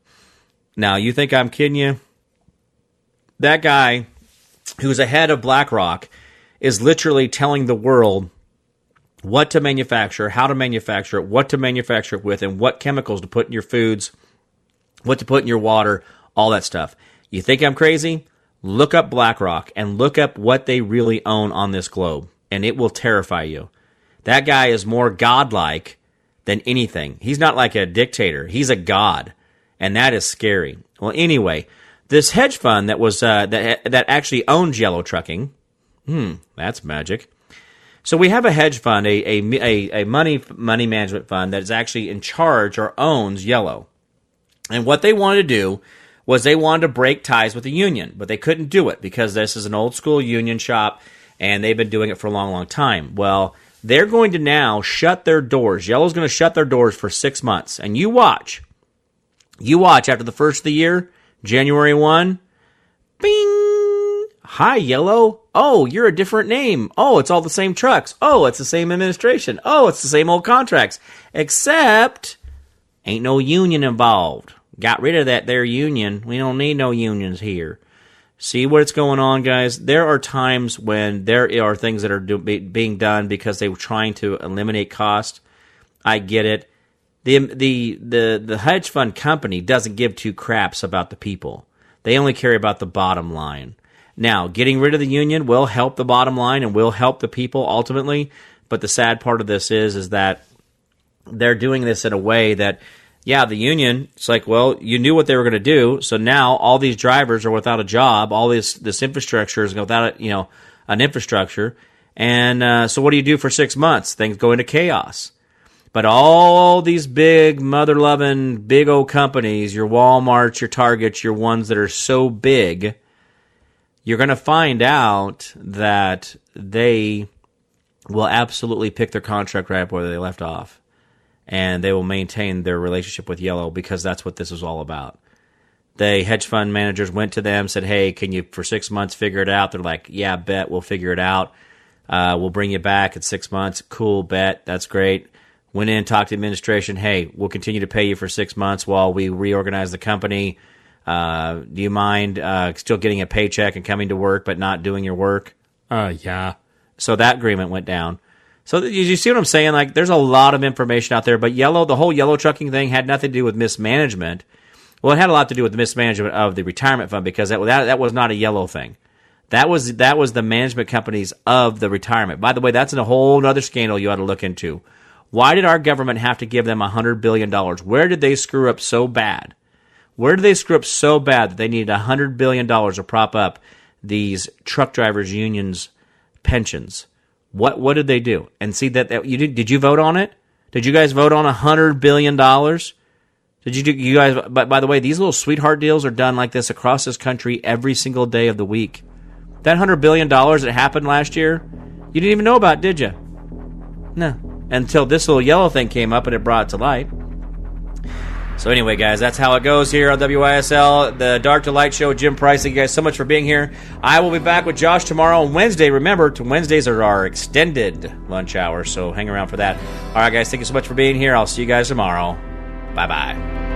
[0.76, 2.00] Now, you think I'm kidding you?
[3.40, 4.08] That guy,
[4.82, 6.10] who's ahead of BlackRock,
[6.60, 8.30] is literally telling the world
[9.30, 13.22] what to manufacture, how to manufacture it, what to manufacture it with, and what chemicals
[13.22, 14.12] to put in your foods,
[15.04, 16.04] what to put in your water,
[16.36, 16.96] all that stuff.
[17.30, 18.26] You think I'm crazy?
[18.66, 22.76] look up BlackRock and look up what they really own on this globe, and it
[22.76, 23.70] will terrify you.
[24.24, 25.98] That guy is more godlike
[26.46, 27.18] than anything.
[27.22, 29.34] He's not like a dictator, he's a god,
[29.80, 30.80] and that is scary.
[31.00, 31.68] Well, anyway,
[32.08, 35.54] this hedge fund that was uh, that that actually owns Yellow Trucking,
[36.08, 37.30] hmm, that's magic.
[38.06, 41.64] So we have a hedge fund, a, a, a, a money money management fund that
[41.64, 43.88] is actually in charge or owns Yellow.
[44.70, 45.82] And what they wanted to do
[46.26, 49.34] was they wanted to break ties with the union, but they couldn't do it because
[49.34, 51.02] this is an old school union shop
[51.40, 53.16] and they've been doing it for a long, long time.
[53.16, 55.88] Well, they're going to now shut their doors.
[55.88, 57.80] Yellow's going to shut their doors for six months.
[57.80, 58.64] And you watch.
[59.60, 61.12] You watch after the first of the year,
[61.44, 62.40] January 1,
[63.20, 63.75] bing!
[64.46, 65.42] Hi, Yellow.
[65.56, 66.92] Oh, you're a different name.
[66.96, 68.14] Oh, it's all the same trucks.
[68.22, 69.60] Oh, it's the same administration.
[69.66, 71.00] Oh, it's the same old contracts.
[71.34, 72.38] Except,
[73.06, 74.54] ain't no union involved.
[74.80, 76.24] Got rid of that there union.
[76.26, 77.80] We don't need no unions here.
[78.38, 79.80] See what's going on, guys?
[79.80, 83.70] There are times when there are things that are do, be, being done because they
[83.70, 85.40] were trying to eliminate cost.
[86.04, 86.70] I get it.
[87.24, 91.66] The, the, the, the hedge fund company doesn't give two craps about the people.
[92.04, 93.76] They only care about the bottom line.
[94.18, 97.28] Now, getting rid of the union will help the bottom line and will help the
[97.28, 98.32] people ultimately.
[98.70, 100.46] But the sad part of this is, is that
[101.26, 102.80] they're doing this in a way that
[103.26, 106.16] yeah, the union, it's like, well, you knew what they were going to do, so
[106.16, 110.24] now all these drivers are without a job, all this this infrastructure is without, a,
[110.24, 110.48] you know,
[110.88, 111.76] an infrastructure,
[112.16, 114.14] and uh, so what do you do for six months?
[114.14, 115.32] Things go into chaos.
[115.92, 121.70] But all these big mother loving, big old companies, your Walmarts, your Targets, your ones
[121.70, 122.96] that are so big,
[124.06, 127.28] you're going to find out that they
[128.08, 130.80] will absolutely pick their contract right up where they left off,
[131.48, 135.20] and they will maintain their relationship with Yellow because that's what this is all about.
[135.98, 139.42] The hedge fund managers went to them, said, "Hey, can you for six months figure
[139.42, 141.54] it out?" They're like, "Yeah, bet we'll figure it out.
[142.08, 143.82] Uh, we'll bring you back in six months.
[143.82, 145.28] Cool, bet that's great."
[145.74, 146.96] Went in, talked to administration.
[146.96, 150.58] Hey, we'll continue to pay you for six months while we reorganize the company.
[151.06, 154.84] Uh, do you mind uh, still getting a paycheck and coming to work but not
[154.84, 155.56] doing your work?
[155.90, 156.56] Uh, yeah.
[156.98, 158.20] So that agreement went down.
[158.64, 159.74] So you see what I'm saying?
[159.74, 162.90] Like, there's a lot of information out there, but yellow, the whole yellow trucking thing
[162.90, 164.44] had nothing to do with mismanagement.
[165.04, 167.50] Well, it had a lot to do with the mismanagement of the retirement fund because
[167.50, 168.98] that that, that was not a yellow thing.
[169.50, 172.42] That was that was the management companies of the retirement.
[172.42, 174.82] By the way, that's a whole other scandal you ought to look into.
[175.30, 177.52] Why did our government have to give them $100 billion?
[177.52, 179.54] Where did they screw up so bad?
[180.16, 183.60] Where do they screw up so bad that they needed $100 billion to prop up
[184.04, 185.90] these truck drivers' unions'
[186.44, 187.08] pensions?
[187.52, 188.50] What what did they do?
[188.60, 190.34] And see that, that you did, did you vote on it?
[190.72, 192.36] Did you guys vote on $100 billion?
[192.36, 196.52] Did you you guys, by, by the way, these little sweetheart deals are done like
[196.52, 199.04] this across this country every single day of the week.
[199.64, 201.66] That $100 billion that happened last year,
[202.14, 203.14] you didn't even know about, did you?
[204.16, 207.10] No until this little yellow thing came up and it brought it to light.
[208.58, 212.14] So anyway, guys, that's how it goes here on WYSL, the Dark to Light Show.
[212.14, 213.74] Jim Price, thank you guys so much for being here.
[214.02, 215.90] I will be back with Josh tomorrow on Wednesday.
[215.90, 219.78] Remember, to Wednesdays are our extended lunch hour, so hang around for that.
[220.10, 221.36] All right, guys, thank you so much for being here.
[221.36, 222.38] I'll see you guys tomorrow.
[222.96, 223.75] Bye bye.